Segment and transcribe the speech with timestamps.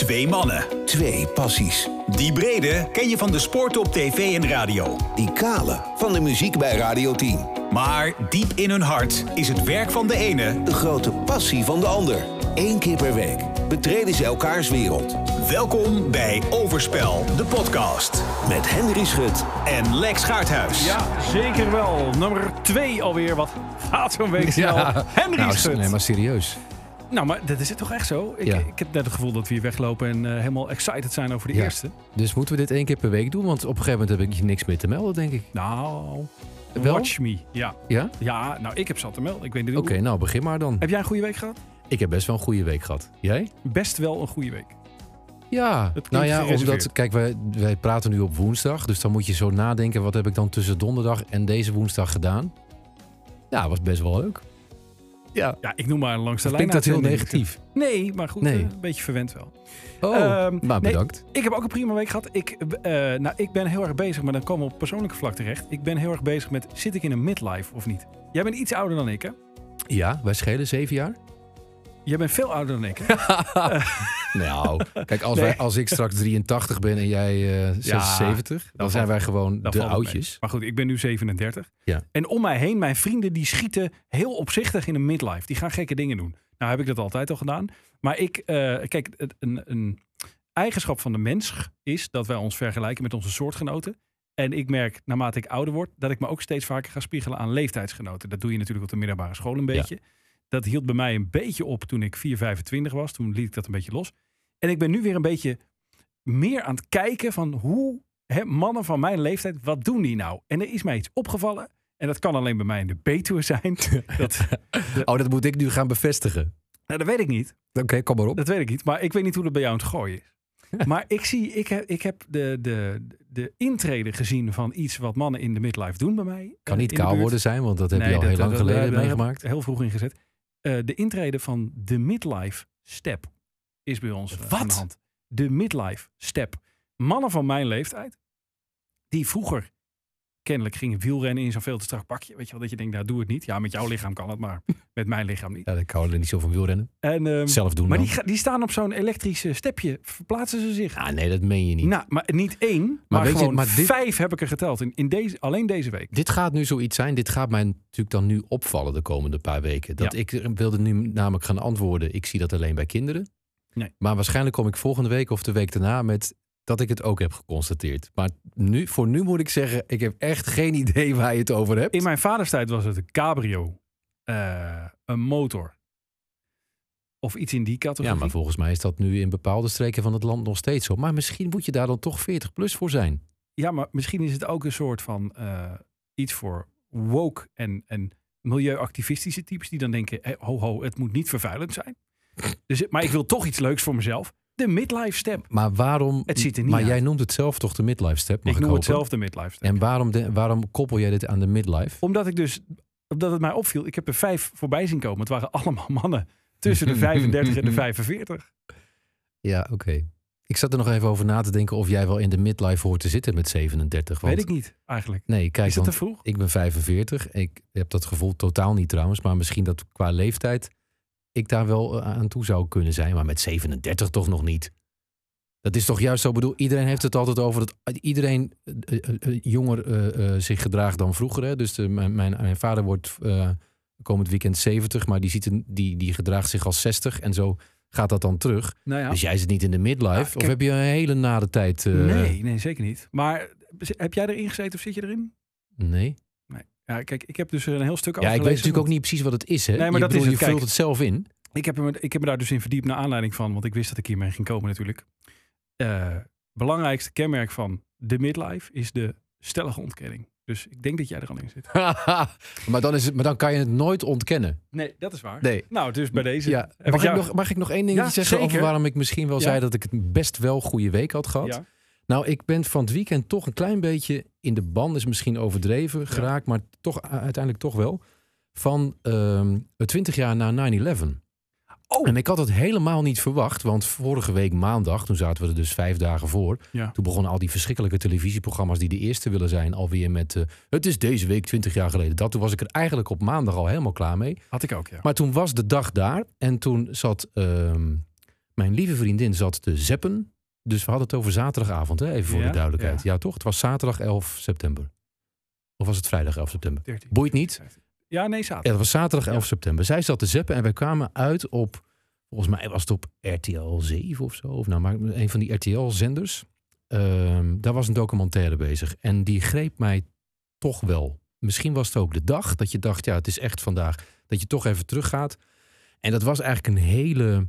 [0.00, 0.64] Twee mannen.
[0.86, 1.88] Twee passies.
[2.06, 4.96] Die brede ken je van de sport op tv en radio.
[5.14, 7.46] Die kale van de muziek bij Radio 10.
[7.70, 11.80] Maar diep in hun hart is het werk van de ene De grote passie van
[11.80, 12.24] de ander.
[12.54, 15.16] Eén keer per week betreden ze elkaars wereld.
[15.48, 18.22] Welkom bij Overspel, de podcast.
[18.48, 20.84] Met Henry Schut En Lex Gaarthuis.
[20.84, 22.10] Ja, zeker wel.
[22.18, 23.34] Nummer twee alweer.
[23.34, 23.50] Wat
[23.90, 24.76] gaat zo'n week snel.
[25.06, 25.76] Henry nou, Schut.
[25.76, 26.56] Nee, maar serieus.
[27.10, 28.34] Nou, maar dat is het toch echt zo?
[28.36, 28.56] Ik, Ja.
[28.58, 31.48] ik heb net het gevoel dat we hier weglopen en eh, helemaal excited zijn over
[31.48, 31.62] de Ja.
[31.62, 31.90] eerste.
[32.14, 33.44] Dus moeten we dit één keer per week doen?
[33.44, 35.42] Want op een gegeven moment heb ik hier niks meer te melden, denk ik.
[35.52, 36.26] Nou,
[36.72, 36.92] Wel?
[36.94, 37.38] watch me.
[37.52, 37.74] Ja.
[37.88, 38.10] Ja?
[38.18, 39.44] ja, nou, ik heb zat te melden.
[39.44, 40.76] Ik weet niet Oké, nou begin maar dan.
[40.78, 41.58] Heb jij een goede week gehad?
[41.88, 43.10] Ik heb best wel een goede week gehad.
[43.20, 43.50] Jij?
[43.62, 44.66] Best wel een goede week.
[45.48, 45.92] Ja.
[46.10, 48.84] Nou ja, omdat, kijk, wij, wij praten nu op woensdag.
[48.86, 52.12] Dus dan moet je zo nadenken, wat heb ik dan tussen donderdag en deze woensdag
[52.12, 52.52] gedaan?
[53.50, 54.40] Ja, was best wel leuk.
[55.32, 55.56] Ja.
[55.60, 56.68] Ja, ik noem maar een langs de lijn.
[56.68, 57.58] klinkt dat heel negatief?
[57.74, 58.54] Nee, maar goed, Nee.
[58.54, 59.52] eh, een beetje verwend wel.
[60.00, 60.92] Oh, Ehm, maar nee.
[60.92, 61.24] bedankt.
[61.32, 62.28] Ik heb ook een prima week gehad.
[62.32, 65.34] Ik, eh, nou, ik ben heel erg bezig, maar dan komen we op persoonlijke vlak
[65.34, 65.66] terecht.
[65.68, 68.06] Ik ben heel erg bezig met, zit ik in een midlife of niet?
[68.32, 69.30] Jij bent iets ouder dan ik, hè?
[69.86, 71.14] Ja, wij schelen zeven jaar.
[72.04, 73.14] Jij bent veel ouder dan ik, hè?
[74.32, 75.44] Nou, kijk, als, Nee.
[75.44, 79.84] wij, als ik straks 83 ben en jij eh 76, dan zijn wij gewoon de
[79.84, 80.36] oudjes.
[80.40, 81.70] Maar goed, ik ben nu 37.
[81.84, 82.02] Ja.
[82.12, 85.46] En om mij heen, mijn vrienden die schieten heel opzichtig in een midlife.
[85.46, 86.34] Die gaan gekke dingen doen.
[86.58, 87.66] Nou heb ik dat altijd al gedaan.
[88.00, 89.98] Maar ik, eh, kijk, een, een
[90.52, 94.00] eigenschap van de mens is dat wij ons vergelijken met onze soortgenoten.
[94.34, 97.38] En ik merk, naarmate ik ouder word, dat ik me ook steeds vaker ga spiegelen
[97.38, 98.28] aan leeftijdsgenoten.
[98.28, 99.98] Dat doe je natuurlijk op de middelbare school een beetje.
[100.50, 103.12] Dat hield bij mij een beetje op toen ik 4, 25 was.
[103.12, 104.12] Toen liet ik dat een beetje los.
[104.58, 105.58] En ik ben nu weer een beetje
[106.22, 110.40] meer aan het kijken van hoe hè, mannen van mijn leeftijd, wat doen die nou?
[110.46, 111.70] En er is mij iets opgevallen.
[111.96, 113.76] En dat kan alleen bij mij in de Betuwe zijn.
[114.18, 114.38] dat,
[115.04, 116.54] Oh, dat moet ik nu gaan bevestigen.
[116.86, 117.54] nou, dat weet ik niet.
[117.72, 118.36] Oké, kom maar op.
[118.36, 118.84] Dat weet ik niet.
[118.84, 120.28] Maar ik weet niet hoe dat bij jou aan het gooien is.
[120.86, 125.16] Maar ik zie, ik heb, ik heb de, de, de intrede gezien van iets wat
[125.16, 126.56] mannen in de midlife doen bij mij.
[126.62, 127.16] Kan eh, niet buurt.
[127.18, 129.42] worden zijn, want dat heb Nee, je al dat- heel lang dat- geleden dat- meegemaakt.
[129.42, 130.14] Heel vroeg ingezet.
[130.60, 133.32] Eh, de intrede van de midlife step
[133.82, 134.52] is bij ons Wat?
[134.52, 134.98] aan de hand.
[135.26, 136.54] De midlife step.
[136.96, 138.18] Mannen van mijn leeftijd,
[139.08, 139.70] die vroeger
[140.50, 142.36] kennelijk gingen wielrennen in zo'n veel te strak pakje.
[142.36, 143.44] Weet je wel, dat je denkt, nou doe het niet.
[143.44, 144.62] Ja, met jouw lichaam kan het, maar
[144.94, 145.66] met mijn lichaam niet.
[145.66, 146.90] Ja, ik hou er niet zo van wielrennen.
[147.00, 148.06] En, ehm, Zelf doen maar dan.
[148.06, 149.98] die, die staan op zo'n elektrisch eh, stepje.
[150.02, 150.96] Verplaatsen ze zich.
[150.96, 151.86] Ah, nee, dat meen je niet.
[151.86, 154.80] Nou, maar niet één, maar, weet je, gewoon maar dit- vijf heb ik er geteld.
[154.80, 156.14] In, in deze, alleen deze week.
[156.14, 157.14] Dit gaat nu zoiets zijn.
[157.14, 159.96] Dit gaat mij natuurlijk dan nu opvallen de komende paar weken.
[159.96, 160.18] Dat Ja.
[160.18, 162.14] ik wilde nu namelijk gaan antwoorden.
[162.14, 163.30] Ik zie dat alleen bij kinderen.
[163.72, 163.94] Nee.
[163.98, 166.34] Maar waarschijnlijk kom ik volgende week of de week daarna met
[166.70, 168.10] dat ik het ook heb geconstateerd.
[168.14, 171.50] Maar nu, voor nu moet ik zeggen, ik heb echt geen idee waar je het
[171.50, 171.94] over hebt.
[171.94, 173.80] In mijn vaders tijd was het een cabrio,
[174.24, 175.78] eh, een motor.
[177.18, 178.12] Of iets in die categorie.
[178.12, 180.86] Ja, maar volgens mij is dat nu in bepaalde streken van het land nog steeds
[180.86, 180.94] zo.
[180.94, 183.28] Maar misschien moet je daar dan toch 40 plus voor zijn.
[183.54, 185.72] Ja, maar misschien is het ook een soort van eh,
[186.14, 188.10] iets voor woke en, en
[188.40, 191.96] milieuactivistische types die dan denken, eh, ho ho, het moet niet vervuilend zijn.
[192.66, 194.32] Dus, maar ik wil toch iets leuks voor mezelf.
[194.60, 195.46] De midlife step.
[195.48, 196.22] Maar waarom?
[196.26, 196.88] Het ziet er niet Maar uit.
[196.88, 198.44] jij noemt het zelf toch de midlife step?
[198.44, 199.68] Mag ik ik, noem het zelf de midlife step.
[199.68, 201.96] En waarom, de, waarom koppel jij dit aan de midlife?
[202.00, 202.60] Omdat ik dus,
[203.08, 205.18] omdat het mij opviel, ik heb er vijf voorbij zien komen.
[205.20, 206.28] Het waren allemaal mannen
[206.58, 208.50] tussen de 35 en de 45.
[209.40, 210.04] Ja, oké.
[210.46, 212.86] Ik zat er nog even over na te denken of jij wel in de midlife
[212.86, 214.20] hoort te zitten met 37.
[214.20, 215.22] Want, Weet ik niet, eigenlijk.
[215.26, 216.20] Nee, kijk, Is dat te vroeg?
[216.22, 217.30] ik ben 45.
[217.30, 219.20] Ik heb dat gevoel totaal niet trouwens.
[219.20, 220.68] Maar misschien dat qua leeftijd
[221.32, 223.14] ik daar wel eh, aan toe zou kunnen zijn.
[223.14, 224.72] Maar met 37 toch nog niet.
[225.60, 226.52] Dat is toch juist zo bedoel.
[226.56, 231.44] Iedereen heeft het altijd over dat iedereen eh, eh, eh, jonger zich gedraagt dan vroeger.
[231.44, 231.56] Hè?
[231.56, 233.18] Dus de, mijn, mijn, vader wordt
[234.02, 237.56] komend weekend 70, maar die, ziet een, die, die gedraagt zich als 60 en zo
[237.88, 238.76] gaat dat dan terug.
[238.84, 239.10] Nou ja.
[239.10, 240.38] Dus jij zit niet in de midlife?
[240.38, 241.84] Ja, of heb je een hele nare tijd?
[241.84, 243.08] Nee, nee, zeker niet.
[243.10, 243.48] Maar
[243.78, 245.34] heb jij erin gezeten of zit je erin?
[245.76, 246.14] Nee.
[246.90, 249.00] Ja, kijk, ik heb dus er een heel stuk Ja, ik weet natuurlijk ook niet
[249.00, 249.66] precies wat het is.
[249.66, 249.72] Hè?
[249.76, 250.44] Nee, maar Je dat bedoel, is je het.
[250.44, 250.64] vult Kijk.
[250.68, 251.26] het zelf in.
[251.52, 253.74] Ik heb, me, ik heb me daar dus in verdiept naar aanleiding van, want ik
[253.74, 255.04] wist dat ik hiermee ging komen natuurlijk.
[255.76, 256.16] Eh,
[256.52, 260.28] belangrijkste kenmerk van de midlife is de stellige ontkenning.
[260.44, 261.72] Dus ik denk dat jij er al in zit.
[262.70, 264.60] maar, dan is het, maar dan kan je het nooit ontkennen.
[264.70, 265.38] Nee, dat is waar.
[265.42, 265.64] Nee.
[265.68, 266.50] Nou, dus bij deze.
[266.50, 266.70] Ja.
[266.84, 269.36] Mag, ik nog, mag ik nog één dingetje Ja, zeggen over waarom ik misschien wel
[269.36, 269.42] Ja.
[269.42, 271.62] zei dat ik het best wel goede week had gehad?
[272.10, 275.38] Nou, ik ben van het weekend toch een klein beetje in de band, is misschien
[275.38, 278.00] overdreven geraakt, maar toch u- uiteindelijk toch wel.
[278.52, 281.20] Van ehm 20 jaar na 9-11.
[281.86, 282.08] Oh.
[282.08, 285.54] En ik had het helemaal niet verwacht, want vorige week maandag, toen zaten we er
[285.54, 286.58] dus vijf dagen voor.
[286.72, 286.90] Ja.
[286.90, 290.86] Toen begonnen al die verschrikkelijke televisieprogramma's die de eerste willen zijn, alweer met eh, het
[290.86, 292.16] is deze week 20 jaar geleden.
[292.16, 294.38] Dat toen was ik er eigenlijk op maandag al helemaal klaar mee.
[294.48, 294.98] Had ik ook, ja.
[295.02, 297.96] Maar toen was de dag daar en toen zat ehm,
[298.54, 300.32] mijn lieve vriendin zat te zeppen.
[300.62, 302.12] Dus we hadden het over zaterdagavond, hè?
[302.12, 303.02] even voor Ja, de duidelijkheid.
[303.02, 303.12] ja.
[303.12, 303.18] Ja.
[303.18, 303.34] toch?
[303.34, 304.90] Het was zaterdag 11 september.
[305.76, 306.82] Of was het vrijdag 11 september?
[306.84, 307.08] 13.
[307.12, 307.60] Boeit niet.
[308.08, 308.62] Ja, nee, Ja, zaterdag.
[308.72, 309.46] dat was zaterdag 11 Ja.
[309.48, 309.84] september.
[309.84, 311.84] Zij zat te zeppen en wij kwamen uit op,
[312.28, 314.46] volgens mij was het op RTL 7 of zo.
[314.46, 316.44] Of nou, maar een van die RTL-zenders.
[316.86, 318.94] Ehm, daar was een documentaire bezig.
[319.00, 320.04] En die greep mij
[320.58, 321.20] toch wel.
[321.38, 324.06] Misschien was het ook de dag dat je dacht, ja, het is echt vandaag.
[324.26, 325.36] Dat je toch even teruggaat.
[326.00, 327.48] En dat was eigenlijk een hele,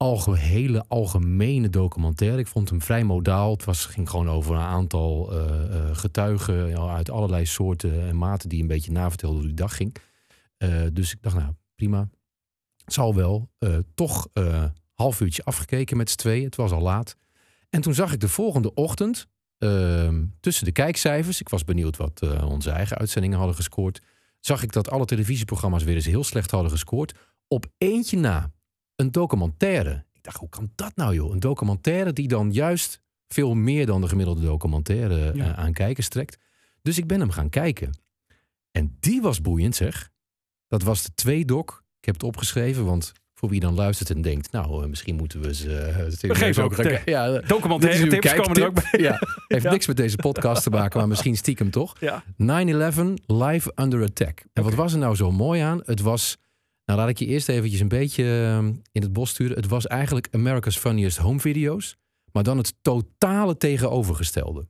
[0.00, 2.38] alge, hele algemene documentaire.
[2.38, 3.50] Ik vond hem vrij modaal.
[3.50, 8.48] Het was, ging gewoon over een aantal eh, eh, getuigen uit allerlei soorten en maten
[8.48, 9.96] die een beetje navertelden hoe die dag ging.
[10.56, 12.08] Eh, dus ik dacht, nou prima.
[12.84, 13.50] Zal wel.
[13.58, 14.28] Eh, toch
[14.94, 16.44] half uurtje afgekeken met z'n tweeën.
[16.44, 17.16] Het was al laat.
[17.70, 19.26] En toen zag ik de volgende ochtend
[19.58, 21.40] ehm, tussen de kijkcijfers.
[21.40, 24.02] Ik was benieuwd wat onze eigen uitzendingen hadden gescoord.
[24.38, 27.14] Zag ik dat alle televisieprogramma's weer eens heel slecht hadden gescoord.
[27.48, 28.50] Op eentje na
[29.00, 30.04] een documentaire.
[30.12, 31.32] Ik dacht, hoe kan dat nou joh?
[31.32, 35.44] Een documentaire die dan juist veel meer dan de gemiddelde documentaire Ja.
[35.44, 36.38] eh, aan kijkers trekt.
[36.82, 37.98] Dus ik ben hem gaan kijken.
[38.70, 40.10] En die was boeiend zeg.
[40.68, 41.82] Dat was de tweedoc.
[42.00, 44.52] Ik heb het opgeschreven, want voor wie dan luistert en denkt...
[44.52, 45.76] nou, eh, misschien moeten we ze...
[45.76, 47.08] eh, het We geven ook gaan- tip.
[47.08, 49.00] Ja, eh, Documentaire tips komen er ook bij.
[49.00, 49.18] Ja,
[49.48, 49.70] heeft Ja.
[49.70, 52.00] niks met deze podcast te maken, maar misschien stiekem toch.
[52.00, 52.24] Ja.
[52.36, 54.42] 9-11 live under attack.
[54.52, 55.80] En wat was er nou zo mooi aan?
[55.84, 56.36] Het was,
[56.90, 58.58] nou laat ik je eerst eventjes een beetje eh,
[58.92, 59.56] in het bos sturen.
[59.56, 61.96] Het was eigenlijk America's Funniest Home Video's,
[62.32, 64.68] maar dan het totale tegenovergestelde.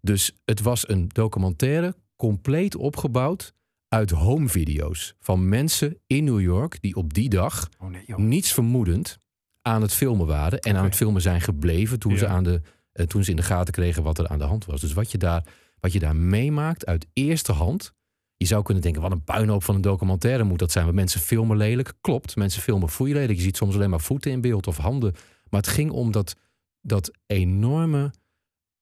[0.00, 3.54] Dus het was een documentaire compleet opgebouwd
[3.88, 8.52] uit home video's van mensen in New York die op die dag Oh nee, niets
[8.52, 9.18] vermoedend
[9.62, 12.60] aan het filmen waren en aan het filmen zijn gebleven toen, ze aan de,
[12.92, 14.80] eh, toen ze in de gaten kregen wat er aan de hand was.
[14.80, 15.44] Dus wat je daar,
[15.80, 17.92] wat je daar meemaakt uit eerste hand.
[18.38, 20.84] Je zou kunnen denken, wat een puinhoop van een documentaire moet dat zijn.
[20.84, 21.92] Want mensen filmen lelijk.
[22.00, 23.32] Klopt, mensen filmen lelijk.
[23.32, 25.14] Je ziet soms alleen maar voeten in beeld of handen.
[25.50, 26.36] Maar het ging om dat,
[26.80, 28.12] dat enorme,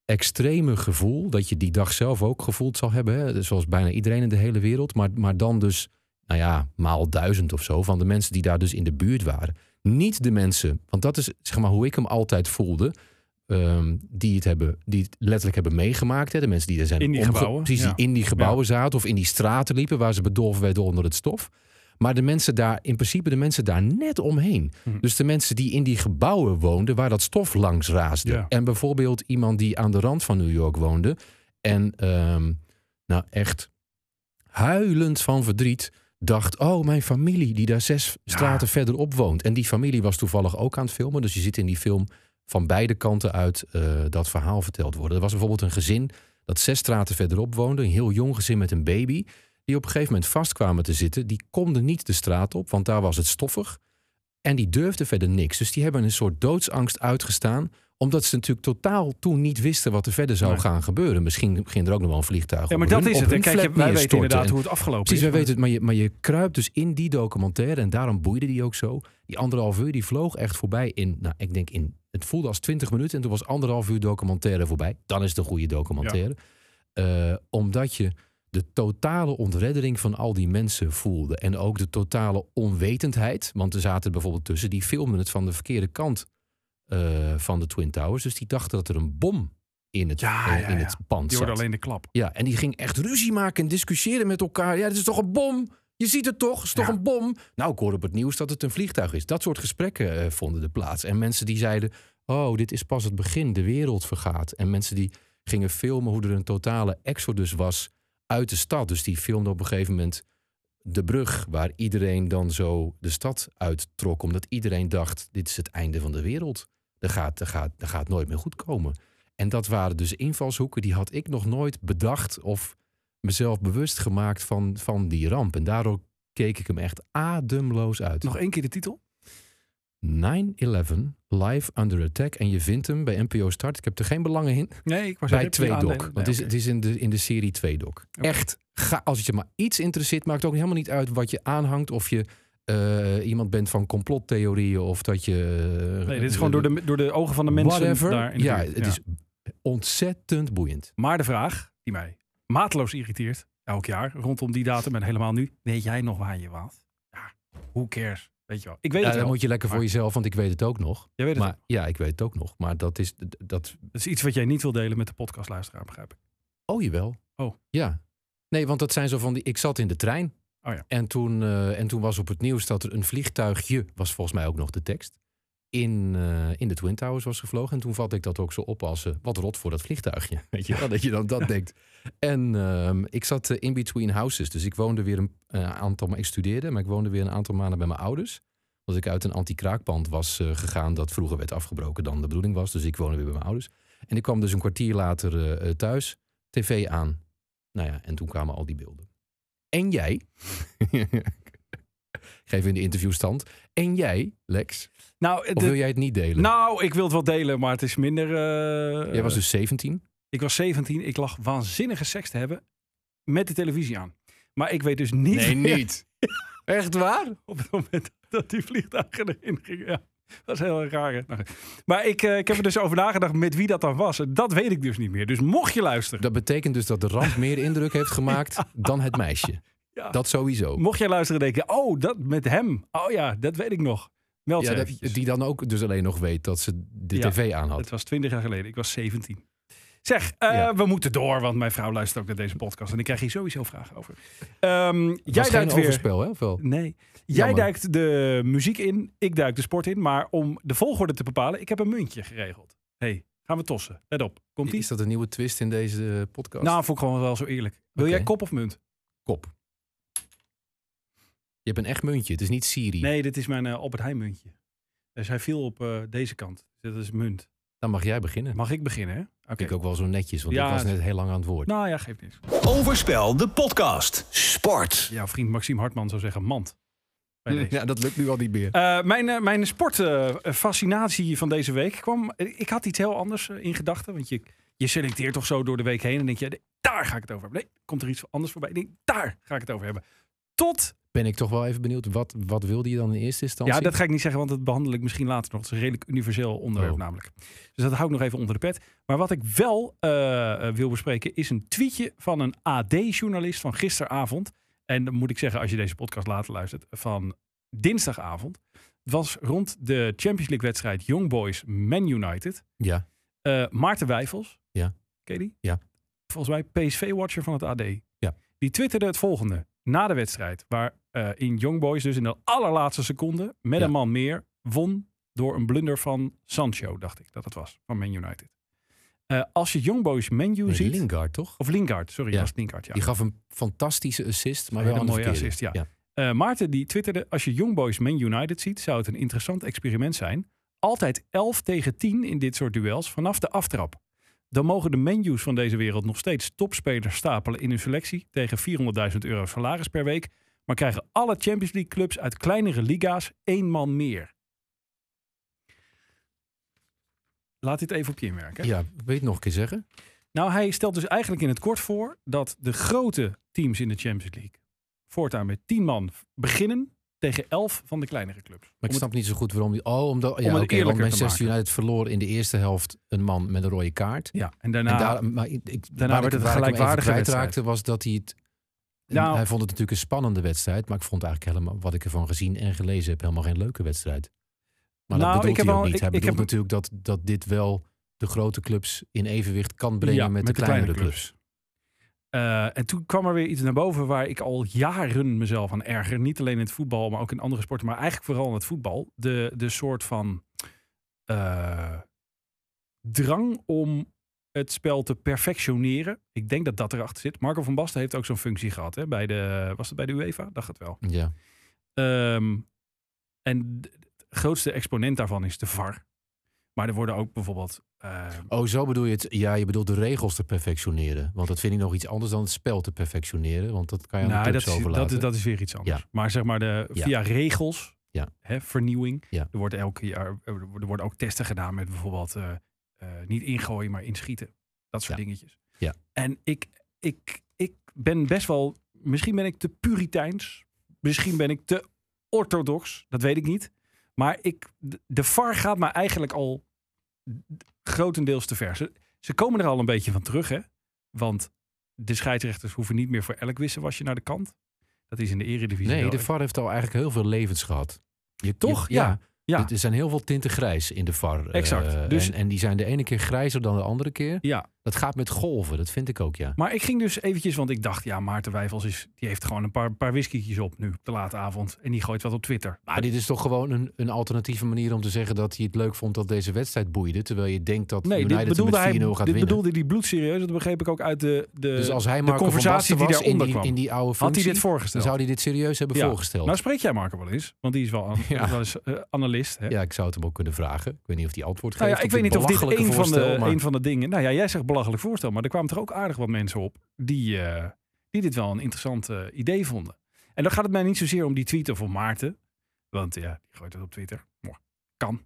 [0.05, 1.29] extreme gevoel...
[1.29, 3.13] dat je die dag zelf ook gevoeld zal hebben.
[3.13, 3.41] Hè?
[3.41, 4.95] Zoals bijna iedereen in de hele wereld.
[4.95, 5.89] Maar, maar dan dus,
[6.25, 7.83] nou ja, maal duizend of zo...
[7.83, 9.55] van de mensen die daar dus in de buurt waren.
[9.81, 12.93] Niet de mensen, want dat is zeg maar hoe ik hem altijd voelde...
[13.47, 16.33] ehm, die, het hebben, die het letterlijk hebben meegemaakt.
[16.33, 16.39] Hè?
[16.39, 17.93] De mensen die er zijn In die gebouwen, Precies, ja.
[17.93, 19.97] die in die gebouwen zaten of in die straten liepen...
[19.97, 21.49] waar ze bedolven werden onder het stof.
[21.97, 24.71] Maar de mensen daar, in principe de mensen daar net omheen.
[24.83, 24.99] Hm.
[24.99, 28.31] Dus de mensen die in die gebouwen woonden waar dat stof langs raasde.
[28.31, 28.45] Ja.
[28.49, 31.17] En bijvoorbeeld iemand die aan de rand van New York woonde.
[31.61, 32.53] En ehm,
[33.05, 33.71] nou echt
[34.45, 36.57] huilend van verdriet dacht...
[36.57, 39.41] oh, mijn familie die daar zes straten verderop woont.
[39.41, 41.21] En die familie was toevallig ook aan het filmen.
[41.21, 42.07] Dus je ziet in die film
[42.47, 45.15] van beide kanten uit eh, dat verhaal verteld worden.
[45.15, 46.09] Er was bijvoorbeeld een gezin
[46.45, 47.83] dat zes straten verderop woonde.
[47.83, 49.23] Een heel jong gezin met een baby.
[49.65, 51.27] Die op een gegeven moment vastkwamen te zitten.
[51.27, 53.77] Die konden niet de straat op, want daar was het stoffig.
[54.41, 55.57] En die durfden verder niks.
[55.57, 57.71] Dus die hebben een soort doodsangst uitgestaan.
[57.99, 61.23] Omdat ze natuurlijk totaal toen niet wisten wat er verder zou gaan gebeuren.
[61.23, 63.29] Misschien ging er ook nog wel een vliegtuig Ja, maar dat hun- is het.
[63.29, 65.29] Kijk, je- wij weten inderdaad En- hoe het afgelopen Precies, is.
[65.29, 65.61] wij weten het.
[65.61, 67.81] Maar je, maar je kruipt dus in die documentaire.
[67.81, 68.99] En daarom boeide die ook zo.
[69.25, 72.59] Die anderhalf uur, die vloog echt voorbij in, nou, ik denk in, het voelde als
[72.59, 73.15] 20 minuten.
[73.15, 74.95] En toen was anderhalf uur documentaire voorbij.
[75.05, 76.35] Dan is een goede documentaire.
[76.93, 78.11] Eh, omdat je
[78.49, 81.37] de totale ontreddering van al die mensen voelde.
[81.37, 83.51] En ook de totale onwetendheid.
[83.53, 86.25] Want er zaten er bijvoorbeeld tussen, die filmden het van de verkeerde kant
[86.85, 88.23] eh, van de Twin Towers.
[88.23, 89.55] Dus die dachten dat er een bom
[89.89, 91.45] in het, Ja, eh, ja, in het pand Die zat.
[91.47, 92.07] hoorde alleen de klap.
[92.11, 94.77] Ja, en die ging echt ruzie maken en discussiëren met elkaar.
[94.77, 95.69] Ja, dit is toch een bom?
[95.95, 96.55] Je ziet het toch?
[96.55, 97.35] Het is toch een bom?
[97.55, 99.25] Nou, ik hoorde op het nieuws dat het een vliegtuig is.
[99.25, 101.03] Dat soort gesprekken eh, vonden er plaats.
[101.03, 101.91] En mensen die zeiden,
[102.25, 103.53] oh, dit is pas het begin.
[103.53, 104.51] De wereld vergaat.
[104.51, 105.11] En mensen die
[105.43, 107.89] gingen filmen hoe er een totale exodus was
[108.27, 108.87] uit de stad.
[108.87, 110.23] Dus die filmden op een gegeven moment
[110.81, 114.23] de brug waar iedereen dan zo de stad uittrok.
[114.23, 116.67] Omdat iedereen dacht, dit is het einde van de wereld.
[116.99, 118.95] Er gaat, gaat, er gaat nooit meer goed komen.
[119.35, 122.77] En dat waren dus invalshoeken die had ik nog nooit bedacht of
[123.19, 125.55] mezelf bewust gemaakt van, van die ramp.
[125.55, 125.99] En daardoor
[126.33, 128.23] keek ik hem echt ademloos uit.
[128.23, 129.01] Nog één keer de titel?
[130.05, 130.09] 9-11
[131.27, 132.35] Live Under Attack.
[132.35, 133.77] En je vindt hem bij NPO Start.
[133.77, 134.69] Ik heb er geen belangen in.
[134.83, 135.97] Nee, ik was Bij 2 doc.
[135.97, 137.93] Want het, is, het is in de, in de serie 2 doc.
[138.11, 141.31] Echt, ga, als het je maar iets interesseert, maakt het ook helemaal niet uit wat
[141.31, 141.91] je aanhangt.
[141.91, 142.25] Of je
[142.63, 146.03] eh, iemand bent van complottheorieën of dat je...
[146.07, 148.09] Nee, dit is gewoon door de, door de ogen van de mensen Whatever.
[148.09, 148.75] daar in de ja, buurt.
[148.75, 148.99] het is
[149.61, 150.91] ontzettend boeiend.
[150.95, 155.53] Maar de vraag die mij mateloos irriteert, elk jaar, rondom die datum en helemaal nu.
[155.63, 156.77] Weet jij nog waar je was?
[157.09, 157.33] Ja,
[157.71, 158.31] who cares?
[158.47, 158.77] Weet je wel.
[158.81, 159.33] Ik weet Ja, het dan wel.
[159.33, 161.09] moet je lekker voor jezelf, want ik weet het ook nog.
[161.15, 162.53] Jij weet het Maar ja, ik weet het ook nog.
[162.57, 163.75] Maar dat is dat.
[163.79, 166.19] Dat is iets wat jij niet wil delen met de podcastluisteraar, begrijp ik.
[166.65, 167.15] Oh, jawel.
[167.35, 167.55] Oh.
[167.69, 168.01] Ja.
[168.49, 169.43] Nee, want dat zijn zo van die.
[169.43, 170.33] Ik zat in de trein.
[170.61, 170.85] Oh ja.
[170.87, 174.37] En toen, eh, en toen was op het nieuws dat er een vliegtuigje, was volgens
[174.37, 175.17] mij ook nog de tekst,
[175.81, 177.73] in, eh, in de Twin Towers was gevlogen.
[177.73, 180.41] En toen vatte ik dat ook zo op als wat rot voor dat vliegtuigje.
[180.49, 181.73] Weet je wel, dat je dan dat denkt.
[182.19, 184.49] En ehm, ik zat eh, in between houses.
[184.49, 187.29] Dus ik woonde weer een eh, aantal, maar ik studeerde, maar ik woonde weer een
[187.29, 188.41] aantal maanden bij mijn ouders.
[188.85, 192.53] Omdat ik uit een anti-kraakpand was eh, gegaan dat vroeger werd afgebroken dan de bedoeling
[192.53, 192.71] was.
[192.71, 193.69] Dus ik woonde weer bij mijn ouders.
[194.07, 196.15] En ik kwam dus een kwartier later thuis,
[196.49, 197.21] tv aan.
[197.71, 199.09] Nou ja, en toen kwamen al die beelden.
[199.69, 200.21] En jij,
[202.45, 203.43] geef in de interviewstand.
[203.73, 206.41] En jij, Lex, Nou, of wil jij het niet delen?
[206.41, 208.27] nou, ik wil het wel delen, maar het is minder...
[208.27, 210.01] eh, jij was dus 17.
[210.29, 211.01] Ik was 17.
[211.07, 212.65] Ik lag waanzinnige seks te hebben
[213.23, 214.15] met de televisie aan.
[214.53, 216.05] Maar ik weet dus niet meer niet.
[216.65, 217.27] Echt waar?
[217.45, 219.85] op het moment dat die vliegtuigen erin gingen.
[219.85, 220.01] Ja,
[220.45, 221.13] dat is heel raar.
[221.13, 221.21] hè?
[221.27, 221.41] Nou,
[221.85, 224.21] maar ik, eh, ik heb er dus over nagedacht met wie dat dan was.
[224.29, 225.25] Dat weet ik dus niet meer.
[225.25, 226.21] Dus mocht je luisteren.
[226.21, 229.61] Dat betekent dus dat de ramp meer indruk heeft gemaakt dan het meisje.
[229.97, 230.09] Ja.
[230.09, 230.77] Dat sowieso.
[230.77, 232.83] Mocht jij luisteren en denken, oh, dat met hem.
[232.91, 234.09] Oh ja, dat weet ik nog.
[234.43, 237.29] Meld Ja, dat- die dan ook dus alleen nog weet dat ze de Ja.
[237.29, 237.79] tv aan had.
[237.79, 238.65] Het was 20 jaar geleden.
[238.65, 239.45] Ik was 17.
[240.01, 240.75] Zeg, eh, Ja.
[240.75, 242.91] we moeten door, want mijn vrouw luistert ook naar deze podcast.
[242.93, 244.13] En ik krijg hier sowieso vragen over.
[244.59, 245.83] Het jij duikt weer...
[245.83, 246.29] overspel, hè?
[246.39, 246.59] Wel?
[246.61, 246.95] Nee.
[247.25, 247.55] Jij Jammer.
[247.55, 250.01] duikt de muziek in, ik duik de sport in.
[250.01, 252.75] Maar om de volgorde te bepalen, ik heb een muntje geregeld.
[252.97, 254.01] hey, gaan we tossen.
[254.07, 254.39] Let op.
[254.53, 254.79] Komt ie?
[254.79, 256.63] Is dat een nieuwe twist in deze podcast?
[256.63, 257.79] Nou, vond ik gewoon wel zo eerlijk.
[257.93, 258.79] Wil jij kop of munt?
[259.23, 259.55] kop.
[261.67, 262.33] Je hebt een echt muntje.
[262.33, 263.01] Het is niet Siri.
[263.01, 264.49] Nee, dit is mijn eh, Albert Heijn muntje.
[265.13, 266.65] Dus hij viel op eh, deze kant.
[266.79, 267.47] Dus dat is munt.
[267.79, 268.55] Dan mag jij beginnen.
[268.55, 269.51] Mag ik beginnen, hè?
[269.51, 269.63] Oké.
[269.63, 271.67] Ik ook wel zo netjes, want Ja, ik was net heel lang aan het woord.
[271.67, 272.39] Nou ja, geeft niks.
[272.65, 274.27] Overspel, de podcast.
[274.29, 275.09] Sport.
[275.11, 276.75] Jouw vriend Maxime Hartman zou zeggen mand.
[277.69, 278.71] Ja, dat lukt nu al niet meer.
[278.71, 282.33] Eh, mijn eh, mijn sportfascinatie van deze week kwam.
[282.35, 284.13] Ik had iets heel anders eh, in gedachten.
[284.13, 284.41] Want je,
[284.75, 286.19] je selecteert toch zo door de week heen.
[286.19, 287.61] En denk je, daar ga ik het over hebben.
[287.61, 288.71] Nee, komt er iets anders voorbij.
[288.71, 290.03] Nee, daar ga ik het over hebben.
[290.57, 290.95] Tot.
[291.11, 292.05] Ben ik toch wel even benieuwd.
[292.05, 293.75] Wat, wat wilde je dan in eerste instantie?
[293.75, 295.61] Ja, dat ga ik niet zeggen, want dat behandel ik misschien later nog.
[295.61, 296.99] Het is een redelijk universeel onderwerp Oh.
[296.99, 297.31] namelijk.
[297.35, 298.79] Dus dat hou ik nog even onder de pet.
[299.05, 303.73] Maar wat ik wel eh, eh, wil bespreken is een tweetje van een AD-journalist van
[303.73, 304.51] gisteravond.
[304.85, 307.35] En dan moet ik zeggen, als je deze podcast later luistert, van
[307.69, 308.59] dinsdagavond.
[309.03, 312.63] Het was rond de Champions League wedstrijd Young Boys Man United.
[312.75, 313.07] Ja.
[313.41, 314.59] Eh, Maarten Wijfels.
[314.71, 314.93] Ja.
[315.23, 315.55] Ken die?
[315.59, 315.79] Ja.
[316.27, 317.83] Volgens mij PSV-watcher van het AD.
[318.17, 318.35] Ja.
[318.57, 319.66] Die twitterde het volgende.
[319.89, 323.85] Na de wedstrijd, waar eh, in Young Boys dus in de allerlaatste seconde met Ja.
[323.85, 327.97] een man meer won door een blunder van Sancho, dacht ik dat het was, van
[327.97, 328.49] Man United.
[329.25, 330.91] Eh, als je Young Boys menu Nee, ziet...
[330.91, 331.55] Lingard, toch?
[331.57, 332.39] Of Lingard, sorry, Ja.
[332.39, 332.93] was Lingard, ja.
[332.93, 335.39] Die gaf een fantastische assist, maar wel de mooie verkeerde.
[335.47, 335.87] assist, ja.
[336.13, 339.63] Eh, Maarten die twitterde, als je Young Boys Man United ziet, zou het een interessant
[339.63, 340.49] experiment zijn.
[340.79, 343.95] Altijd 11 tegen 10 in dit soort duels vanaf de aftrap.
[344.49, 348.57] Dan mogen de menus van deze wereld nog steeds topspelers stapelen in hun selectie tegen
[349.11, 350.29] 400.000 euro salaris per week.
[350.65, 354.35] Maar krijgen alle Champions League clubs uit kleinere liga's één man meer.
[357.59, 358.65] Laat dit even op je inwerken.
[358.65, 359.87] Ja, weet je het nog een keer zeggen?
[360.31, 363.95] Nou, hij stelt dus eigenlijk in het kort voor dat de grote teams in de
[363.95, 364.59] Champions League
[365.07, 368.67] voortaan met 10 man beginnen tegen 11 van de kleinere clubs.
[368.67, 369.83] Maar ik Om snap niet zo goed waarom die.
[369.85, 370.29] Oh, omdat.
[370.29, 370.75] Ja, oké.
[370.75, 371.45] eerlijker want te Manchester.
[371.45, 374.29] United verloor in de eerste helft een man met een rode kaart.
[374.33, 374.91] Ja, en daarna.
[374.91, 375.61] en daar, maar ik,
[375.97, 378.35] daarna waar werd het gelijkwaardige kwijtraakte was dat hij het.
[379.05, 382.03] Nou- hij vond het natuurlijk een spannende wedstrijd, maar ik vond eigenlijk helemaal wat ik
[382.03, 384.31] ervan gezien en gelezen heb helemaal geen leuke wedstrijd.
[385.05, 386.01] Maar Nou, dat bedoelt ik heb hij ook wel- niet.
[386.01, 387.85] ik- hij ik bedoelt heb- natuurlijk dat, dat dit wel
[388.17, 391.33] de grote clubs in evenwicht kan brengen Ja, met, de kleinere clubs.
[392.37, 395.83] Eh, en toen kwam er weer iets naar boven waar ik al jaren mezelf aan
[395.83, 396.19] erger.
[396.19, 397.87] Niet alleen in het voetbal, maar ook in andere sporten.
[397.87, 399.11] Maar eigenlijk vooral in het voetbal.
[399.15, 400.43] De, de soort van
[401.25, 401.99] eh,
[403.01, 404.13] drang om
[404.51, 406.21] het spel te perfectioneren.
[406.31, 407.39] Ik denk dat dat erachter zit.
[407.39, 408.95] Marco van Basten heeft ook zo'n functie gehad.
[408.95, 409.07] Hè?
[409.07, 410.49] Bij de, was het bij de UEFA?
[410.53, 410.97] Dacht het wel.
[410.99, 411.33] Ja.
[411.93, 412.57] Ehm,
[413.41, 413.89] en de
[414.29, 416.05] de grootste exponent daarvan is de VAR.
[416.77, 417.81] Maar er worden ook bijvoorbeeld...
[417.97, 419.25] eh, Oh, zo bedoel je het?
[419.29, 421.31] Ja, je bedoelt de regels te perfectioneren.
[421.33, 423.73] Want dat vind ik nog iets anders dan het spel te perfectioneren.
[423.73, 425.99] Want dat kan je aan nou, de dat is, dat, dat is weer iets anders.
[425.99, 426.07] Ja.
[426.11, 427.03] Maar zeg maar, de, Ja.
[427.03, 428.27] via regels, Ja.
[428.41, 429.23] hè, vernieuwing.
[429.29, 429.47] Ja.
[429.51, 432.51] Er wordt elke jaar er worden ook testen gedaan met bijvoorbeeld eh,
[432.97, 434.53] eh, niet ingooien, maar inschieten.
[434.89, 435.57] Dat soort dingetjes.
[435.77, 435.93] Ja.
[436.13, 436.67] En ik,
[436.99, 440.63] ik, ik ben best wel, misschien ben ik te puriteins.
[440.99, 441.83] Misschien ben ik te
[442.29, 443.05] orthodox.
[443.09, 443.71] Dat weet ik niet.
[444.13, 446.65] Maar ik, de- de VAR gaat me eigenlijk al
[447.83, 448.75] grotendeels te ver.
[448.75, 450.59] Ze, ze komen er al een beetje van terug, hè?
[451.17, 451.49] Want
[451.95, 454.53] de scheidsrechters hoeven niet meer voor elk wisselwasje naar de kant.
[455.07, 458.01] Dat is in de eredivisie Nee, de VAR heeft al eigenlijk heel veel levens gehad.
[458.35, 458.87] Je, Toch?
[458.87, 459.19] je- Ja.
[459.43, 459.69] Ja.
[459.69, 461.47] Er zijn heel veel tinten grijs in de VAR.
[461.47, 462.09] eh, Exact.
[462.09, 464.37] Dus- en, en die zijn de ene keer grijzer dan de andere keer.
[464.41, 466.53] Ja, Dat gaat met golven, dat vind ik ook, ja.
[466.55, 469.63] Maar ik ging dus eventjes, want ik dacht, ja, Maarten Wijfels is, die heeft gewoon
[469.63, 471.77] een paar, paar whiskytjes op nu, de late avond.
[471.81, 472.79] En die gooit wat op Twitter.
[472.85, 475.75] Maar dit is toch gewoon een, een alternatieve manier om te zeggen dat hij het
[475.75, 477.21] leuk vond dat deze wedstrijd boeide.
[477.21, 479.45] Terwijl je denkt dat Nee, United bedoelde, hij, met 4-0 gaat dit winnen.
[479.45, 480.39] bedoelde hij bloedserieus.
[480.39, 483.45] Dat begreep ik ook uit de, de, dus als hij de Marco conversatie die daaronder
[483.45, 483.65] die, kwam.
[483.67, 484.93] in die oude Had hij functie, dit voorgesteld?
[484.93, 486.07] dan zou hij dit serieus hebben Ja.
[486.07, 486.45] voorgesteld.
[486.45, 488.49] Nou spreek jij Marco wel eens, want die is wel, an- Ja.
[488.49, 489.59] wel eens eh, analist.
[489.59, 489.67] Hè?
[489.67, 490.91] ja, ik zou het hem ook kunnen vragen.
[490.91, 491.85] Ik weet niet of hij antwoord geeft.
[491.85, 494.09] Nou ja, op ik weet niet of dit een van, de, een van de dingen...
[494.09, 496.77] Nou ja, jij zegt belachelijk voorstel, maar er kwamen toch ook aardig wat mensen op...
[496.95, 497.69] die, eh,
[498.09, 499.95] die dit wel een interessant eh, idee vonden.
[500.33, 502.37] En dan gaat het mij niet zozeer om die tweeten van Maarten.
[502.89, 504.25] Want ja, die gooit het op Twitter.
[504.97, 505.25] Kan.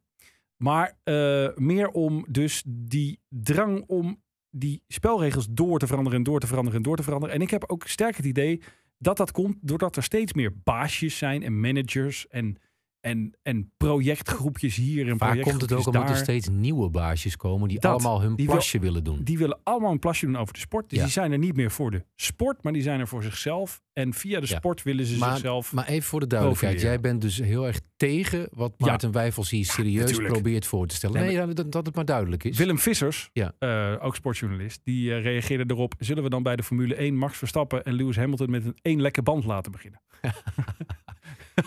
[0.58, 6.39] Maar eh, meer om dus die drang om die spelregels door te veranderen en door
[6.39, 7.36] te veranderen en door te veranderen.
[7.36, 8.62] En ik heb ook sterk het idee
[8.98, 12.58] dat dat komt doordat er steeds meer baasjes zijn en managers en,
[13.01, 17.36] en, en projectgroepjes hier en Vaak komt het ook projectgroepjes omdat er steeds nieuwe baasjes
[17.38, 19.24] komen die Dat, allemaal hun die wil- plasje willen doen.
[19.24, 20.89] Die willen allemaal een plasje doen over de sport.
[20.89, 21.03] Dus Ja.
[21.03, 23.81] die zijn er niet meer voor de sport, maar die zijn er voor zichzelf.
[23.93, 24.55] En via de Ja.
[24.58, 25.74] sport willen ze Maar, zichzelf...
[25.74, 26.81] maar even voor de duidelijkheid.
[26.81, 28.86] Jij bent dus heel erg tegen wat Ja.
[28.86, 31.15] Maarten Wijfels hier serieus probeert voor te stellen.
[31.15, 32.58] Nee, Nee, ja, dat, dat het maar duidelijk is.
[32.58, 33.53] Willem Vissers, Ja.
[33.60, 35.93] eh, ook sportjournalist, die eh, reageerde erop.
[36.00, 39.01] Zullen we dan bij de Formule 1 Max Verstappen en Lewis Hamilton met een één
[39.01, 40.01] lekke band laten beginnen?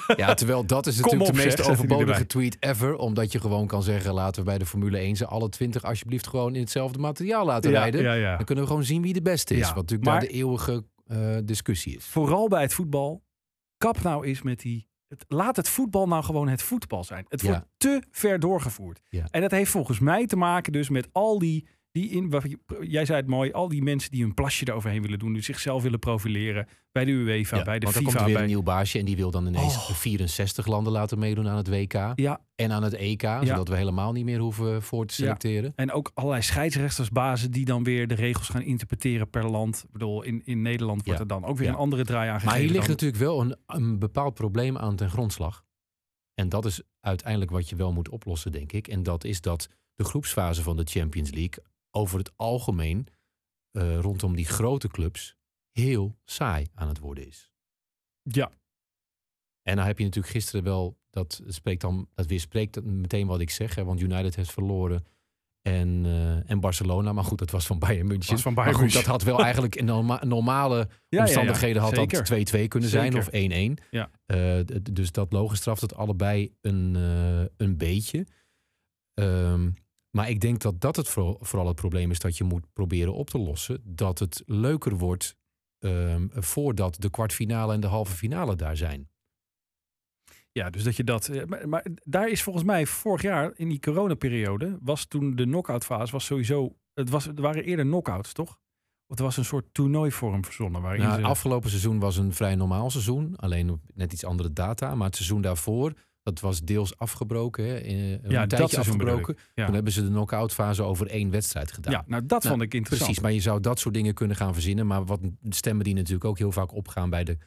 [0.16, 2.96] Ja, terwijl dat is natuurlijk op, de meest zeg, overbodige tweet ever.
[2.96, 6.26] Omdat je gewoon kan zeggen, laten we bij de Formule 1 ze alle 20 alsjeblieft
[6.26, 8.18] gewoon in hetzelfde materiaal laten rijden.
[8.18, 8.36] ja.
[8.36, 9.66] Dan kunnen we gewoon zien wie de beste is.
[9.66, 12.04] Wat natuurlijk maar- de eeuwige eh, discussie is.
[12.04, 13.22] Vooral bij het voetbal.
[13.78, 14.88] Kap nou eens met die...
[15.08, 17.24] Het, laat het voetbal nou gewoon het voetbal zijn.
[17.28, 17.48] Het Ja.
[17.48, 19.00] wordt te ver doorgevoerd.
[19.08, 19.24] Ja.
[19.30, 21.68] En dat heeft volgens mij te maken dus met al die...
[21.94, 22.32] die in,
[22.80, 25.32] jij zei het mooi, al die mensen die een plasje eroverheen willen doen.
[25.32, 26.66] Die zichzelf willen profileren.
[26.92, 28.04] Bij de UEFA, bij de want dan FIFA.
[28.04, 29.90] komt er weer bij, een nieuw baasje en die wil dan ineens Oh.
[29.90, 32.12] 64 landen laten meedoen aan het WK.
[32.14, 35.18] Ja, En aan het EK, zodat we helemaal niet meer hoeven voor te Ja.
[35.24, 35.72] selecteren.
[35.76, 39.82] En ook allerlei scheidsrechtersbazen die dan weer de regels gaan interpreteren per land.
[39.86, 42.48] Ik bedoel, in, in Nederland wordt er dan ook weer een andere draai aan gegeven.
[42.52, 45.64] Maar hier ligt dan- natuurlijk wel een, een bepaald probleem aan ten grondslag.
[46.34, 48.88] En dat is uiteindelijk wat je wel moet oplossen, denk ik.
[48.88, 53.06] En dat is dat de groepsfase van de Champions League over het algemeen
[53.70, 55.36] eh, rondom die grote clubs
[55.72, 57.52] heel saai aan het worden is.
[58.22, 58.50] Ja,
[59.62, 63.50] En dan heb je natuurlijk gisteren wel, dat spreekt dan, dat weerspreekt meteen wat ik
[63.50, 63.74] zeg.
[63.74, 65.04] Hè, want United heeft verloren
[65.62, 67.12] en, eh, en Barcelona.
[67.12, 68.32] Maar goed, dat was van Bayern München.
[68.32, 71.82] Was van Bayern maar goed, dat had wel eigenlijk in norma- normale ja, ja, omstandigheden
[71.82, 73.82] had dat 2-2 kunnen zijn of 1-1.
[73.90, 74.10] Ja.
[74.26, 74.60] Eh,
[74.92, 76.94] dus dat logisch straft het allebei een,
[77.56, 78.26] een beetje.
[79.14, 79.70] Ehm,
[80.14, 83.14] maar ik denk dat dat het vooral, vooral het probleem is dat je moet proberen
[83.14, 83.80] op te lossen.
[83.84, 85.36] Dat het leuker wordt
[85.78, 89.08] ehm, voordat de kwartfinale en de halve finale daar zijn.
[90.52, 91.28] Ja, dus dat je dat.
[91.28, 94.78] eh, Maar, maar daar is volgens mij vorig jaar in die coronaperiode.
[94.82, 96.12] was toen de knock-out fase.
[96.12, 96.76] was sowieso.
[96.92, 98.58] Het, was, het waren eerder knock-outs, toch?
[99.06, 100.82] Of er was een soort toernooivorm verzonnen.
[100.82, 103.36] Waarin Nou, ze, afgelopen seizoen was een vrij normaal seizoen.
[103.36, 104.94] Alleen op net iets andere data.
[104.94, 105.92] Maar het seizoen daarvoor,
[106.24, 107.64] dat was deels afgebroken.
[107.64, 109.36] Hè, in- een Ja, tijdje bedoel afgebroken.
[109.54, 109.64] Ja.
[109.64, 111.92] Toen hebben ze de knock-out fase over één wedstrijd gedaan.
[111.92, 113.10] ja, nou dat Nou, vond ik interessant.
[113.10, 114.86] Precies, maar je zou dat soort dingen kunnen gaan verzinnen.
[114.86, 117.38] Maar wat stemmen die natuurlijk ook heel vaak opgaan bij de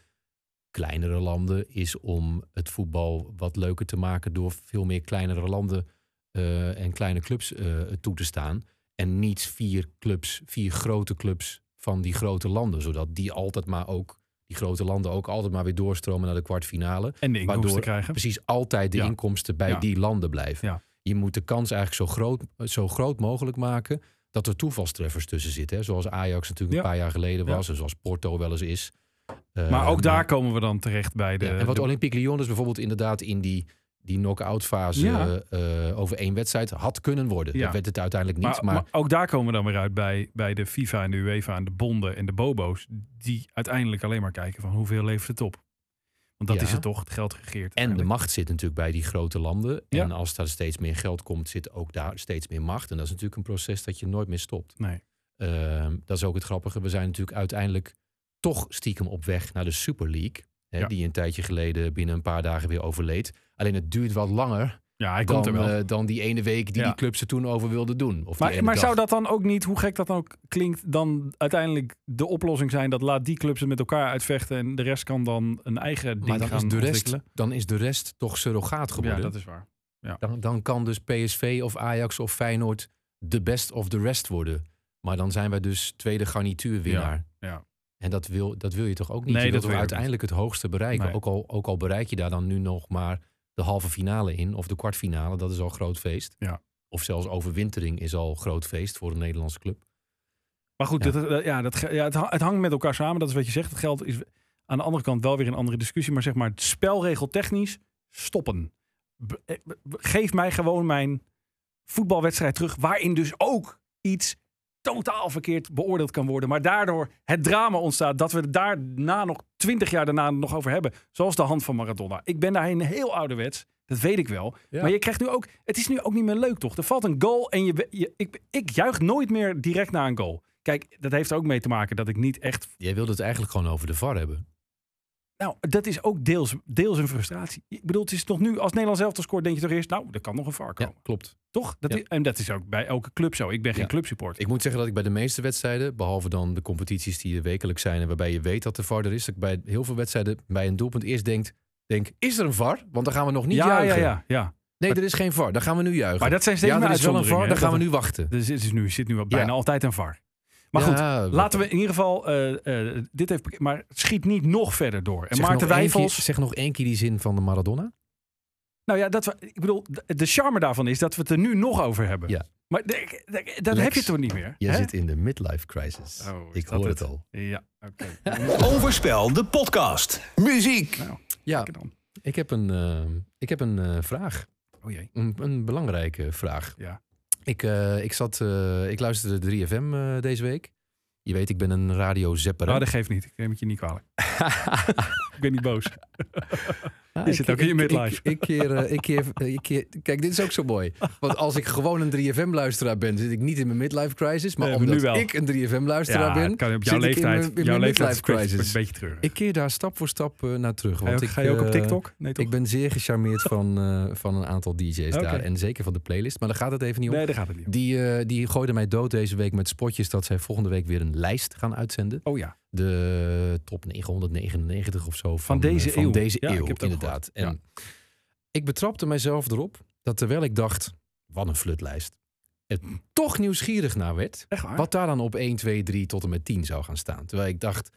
[0.71, 5.87] kleinere landen, is om het voetbal wat leuker te maken door veel meer kleinere landen
[6.31, 8.61] eh, en kleine clubs eh, toe te staan.
[8.95, 12.81] En niet vier clubs, vier grote clubs van die grote landen.
[12.81, 16.41] Zodat die altijd maar ook, die grote landen ook altijd maar weer doorstromen naar de
[16.41, 17.13] kwartfinale.
[17.19, 18.11] en de inkomsten waardoor krijgen.
[18.11, 19.05] Precies altijd de Ja.
[19.05, 19.79] inkomsten bij Ja.
[19.79, 20.67] die landen blijven.
[20.67, 20.83] Ja.
[21.01, 25.51] Je moet de kans eigenlijk zo groot, zo groot mogelijk maken dat er toevalstreffers tussen
[25.51, 25.77] zitten.
[25.77, 25.83] Hè?
[25.83, 28.91] Zoals Ajax natuurlijk een paar jaar geleden was en zoals Porto wel eens is.
[29.53, 31.45] Maar ook daar komen we dan terecht bij de.
[31.45, 33.65] ja, en wat de- Olympique Lyon dus bijvoorbeeld inderdaad in die,
[34.07, 35.39] die knock-out fase Ja.
[35.49, 37.57] eh, over één wedstrijd had kunnen worden.
[37.57, 37.63] Ja.
[37.63, 38.51] Dat werd het uiteindelijk niet.
[38.55, 41.11] maar, Maar, maar ook daar komen we dan weer uit bij, bij de FIFA en
[41.11, 42.85] de UEFA en de bonden en de bobo's.
[43.17, 45.65] Die uiteindelijk alleen maar kijken van hoeveel levert het op.
[46.37, 46.65] Want dat Ja.
[46.65, 47.73] is het toch, het geld regeert.
[47.73, 49.81] en de macht zit natuurlijk bij die grote landen.
[49.89, 52.91] En als daar steeds meer geld komt, zit ook daar steeds meer macht.
[52.91, 54.79] En dat is natuurlijk een proces dat je nooit meer stopt.
[54.79, 55.01] Nee.
[55.37, 56.81] Ehm, dat is ook het grappige.
[56.81, 57.93] We zijn natuurlijk uiteindelijk
[58.39, 60.43] toch stiekem op weg naar de Super League.
[60.69, 60.87] Hè.
[60.87, 63.31] Die een tijdje geleden binnen een paar dagen weer overleed.
[63.57, 65.69] Alleen het duurt wat langer Ja, hij komt dan, er wel.
[65.77, 66.87] eh, dan die ene week die Ja.
[66.87, 68.25] die clubs er toen over wilden doen.
[68.25, 68.83] Of maar maar dag.
[68.83, 72.71] zou dat dan ook niet, hoe gek dat dan ook klinkt, dan uiteindelijk de oplossing
[72.71, 75.77] zijn dat laat die clubs het met elkaar uitvechten en de rest kan dan een
[75.77, 77.23] eigen ding maar dan gaan is, de rest, ontwikkelen?
[77.33, 79.17] dan is de rest toch surrogaat geworden.
[79.17, 79.67] Ja, dat is waar.
[80.19, 82.89] dan, dan kan dus PSV of Ajax of Feyenoord
[83.25, 84.65] de best of the rest worden.
[85.01, 87.25] Maar dan zijn wij dus tweede garnituurwinnaar.
[87.39, 87.65] Ja, ja.
[87.97, 89.33] En dat wil, dat wil je toch ook niet?
[89.35, 91.05] Nee, je dat wil ook uiteindelijk het hoogste bereiken.
[91.05, 91.13] Nee.
[91.15, 93.19] Ook, al, ook al bereik je daar dan nu nog maar
[93.57, 94.53] de halve finale in.
[94.55, 96.35] Of de kwartfinale, dat is al groot feest.
[96.37, 96.61] Ja.
[96.89, 99.85] Of zelfs overwintering is al groot feest voor een Nederlandse club.
[100.75, 101.11] Maar goed, Ja.
[101.11, 103.19] Dat, dat- ja, dat, ge- ja, het, ha- het hangt met elkaar samen.
[103.19, 103.69] Dat is wat je zegt.
[103.69, 104.19] Het geld is
[104.65, 106.13] aan de andere kant wel weer een andere discussie.
[106.13, 107.77] Maar zeg maar, spelregeltechnisch
[108.09, 108.73] stoppen.
[109.45, 109.57] Eh,
[109.89, 111.21] geef mij gewoon mijn
[111.85, 112.75] voetbalwedstrijd terug.
[112.75, 114.35] Waarin dus ook iets
[114.93, 116.49] totaal verkeerd beoordeeld kan worden.
[116.49, 120.71] Maar daardoor het drama ontstaat dat we het daarna nog twintig jaar daarna nog over
[120.71, 120.91] hebben.
[121.11, 122.21] Zoals de hand van Maradona.
[122.23, 123.65] Ik ben daarin heel ouderwets.
[123.85, 124.55] Dat weet ik wel.
[124.69, 124.81] Ja.
[124.81, 125.47] Maar je krijgt nu ook.
[125.63, 126.77] Het is nu ook niet meer leuk, toch?
[126.77, 130.17] Er valt een goal en je, je, ik, ik juich nooit meer direct na een
[130.17, 130.43] goal.
[130.61, 132.67] Kijk, dat heeft er ook mee te maken dat ik niet echt.
[132.77, 134.47] Jij wilde het eigenlijk gewoon over de VAR hebben.
[135.37, 137.63] Nou, dat is ook deels, deels een frustratie.
[137.67, 140.05] Ik bedoel, het is toch nu, als Nederland zelf scoort, denk je toch eerst, nou,
[140.11, 141.01] er kan nog een VAR Ja, komen.
[141.01, 141.35] klopt.
[141.51, 141.75] Toch?
[141.79, 141.97] Dat Ja.
[141.97, 143.49] is, en dat is ook bij elke club zo.
[143.49, 143.87] Ik ben geen Ja.
[143.87, 144.41] clubsupporter.
[144.41, 147.81] Ik moet zeggen dat ik bij de meeste wedstrijden, behalve dan de competities die wekelijks
[147.81, 149.95] zijn en waarbij je weet dat de VAR er is, dat ik bij heel veel
[149.95, 151.51] wedstrijden bij een doelpunt eerst denk,
[151.85, 152.83] denk is er een VAR?
[152.91, 154.01] Want dan gaan we nog niet ja, ja, juichen.
[154.01, 154.53] ja, ja.
[154.77, 155.51] Nee, er is geen VAR.
[155.51, 156.19] Dan gaan we nu juichen.
[156.19, 157.47] Maar dat zijn steeds ja, er is wel een VAR.
[157.47, 158.29] Dan gaan we nu wachten.
[158.29, 159.51] Dus het is nu, zit nu bijna Ja.
[159.51, 160.19] altijd een VAR.
[160.69, 164.45] Maar goed, Ja, laten we in ieder geval, eh, eh, dit heeft, maar schiet niet
[164.45, 165.25] nog verder door.
[165.25, 167.41] En Zeg Maarten nog één Wijfels, keer- zeg nog één keer die zin van de
[167.41, 167.91] Maradona.
[168.85, 171.55] nou ja, dat we, ik bedoel, de, charme daarvan is dat we het er nu
[171.55, 172.29] nog over hebben.
[172.29, 172.45] Ja.
[172.67, 174.55] Maar dat Lex, heb je toch niet meer?
[174.57, 174.77] Je hè?
[174.77, 176.23] zit in de midlife crisis.
[176.27, 176.99] Oh, ik hoor het?
[176.99, 177.25] het al.
[177.31, 178.05] Ja, oké.
[178.63, 180.21] Overspel, de podcast.
[180.35, 180.97] Muziek.
[180.97, 181.91] nou, Ja, dan.
[182.21, 184.45] ik heb een, eh, ik heb een vraag.
[184.83, 185.09] Oh jee.
[185.13, 186.73] Een, een belangrijke vraag.
[186.77, 187.01] Ja.
[187.47, 190.71] Ik, eh, ik, zat, eh, ik luisterde 3FM eh, deze week.
[191.21, 192.67] Je weet, ik ben een radiozepper.
[192.67, 193.25] Nou, dat geeft niet.
[193.25, 194.05] Ik neem het je niet kwalijk.
[195.37, 195.85] ik ben niet boos.
[197.13, 198.19] Ja, je ik- zit ook in je midlife.
[198.23, 200.91] Ik, ik keer, eh, ik keer, eh, ik keer, kijk, dit is ook zo mooi.
[201.19, 204.55] Want als ik gewoon een 3FM-luisteraar ben, zit ik niet in mijn midlife crisis.
[204.55, 205.21] Maar Nee, maar nu omdat wel.
[205.21, 207.39] ik een 3FM-luisteraar Ja, ben, het kan op jouw zit ik in leeftijd.
[207.39, 208.67] mijn- in jouw mijn midlife is een beetje- crisis.
[208.67, 209.17] Een beetje treurig.
[209.21, 210.97] Ik keer daar stap voor stap eh, naar terug.
[210.97, 212.13] Ga Want je, ook, ik, ga je ook op TikTok?
[212.17, 212.45] Nee, toch?
[212.45, 215.39] Ik ben zeer gecharmeerd van, eh, van een aantal DJ's daar.
[215.39, 216.39] En zeker van de playlist.
[216.39, 217.15] Maar daar gaat het even niet om.
[217.15, 217.71] Nee, daar gaat het niet om.
[217.71, 221.01] Die, eh, die gooide mij dood deze week met spotjes dat zij volgende week weer
[221.01, 222.19] een lijst gaan uitzenden.
[222.23, 222.57] Oh ja.
[222.69, 225.37] De top 999 of zo.
[225.37, 226.11] Van, deze eh, van eeuw.
[226.11, 227.29] deze Ja, ik eeuw, heb ook inderdaad.
[227.33, 227.61] En
[228.51, 230.93] ik betrapte mijzelf erop dat terwijl ik dacht,
[231.25, 232.13] wat een flutlijst.
[232.65, 232.81] Het
[233.13, 234.45] toch nieuwsgierig naar werd.
[234.75, 237.25] Wat daar dan op 1, 2, 3 tot en met 10 zou gaan staan.
[237.25, 237.89] Terwijl ik dacht,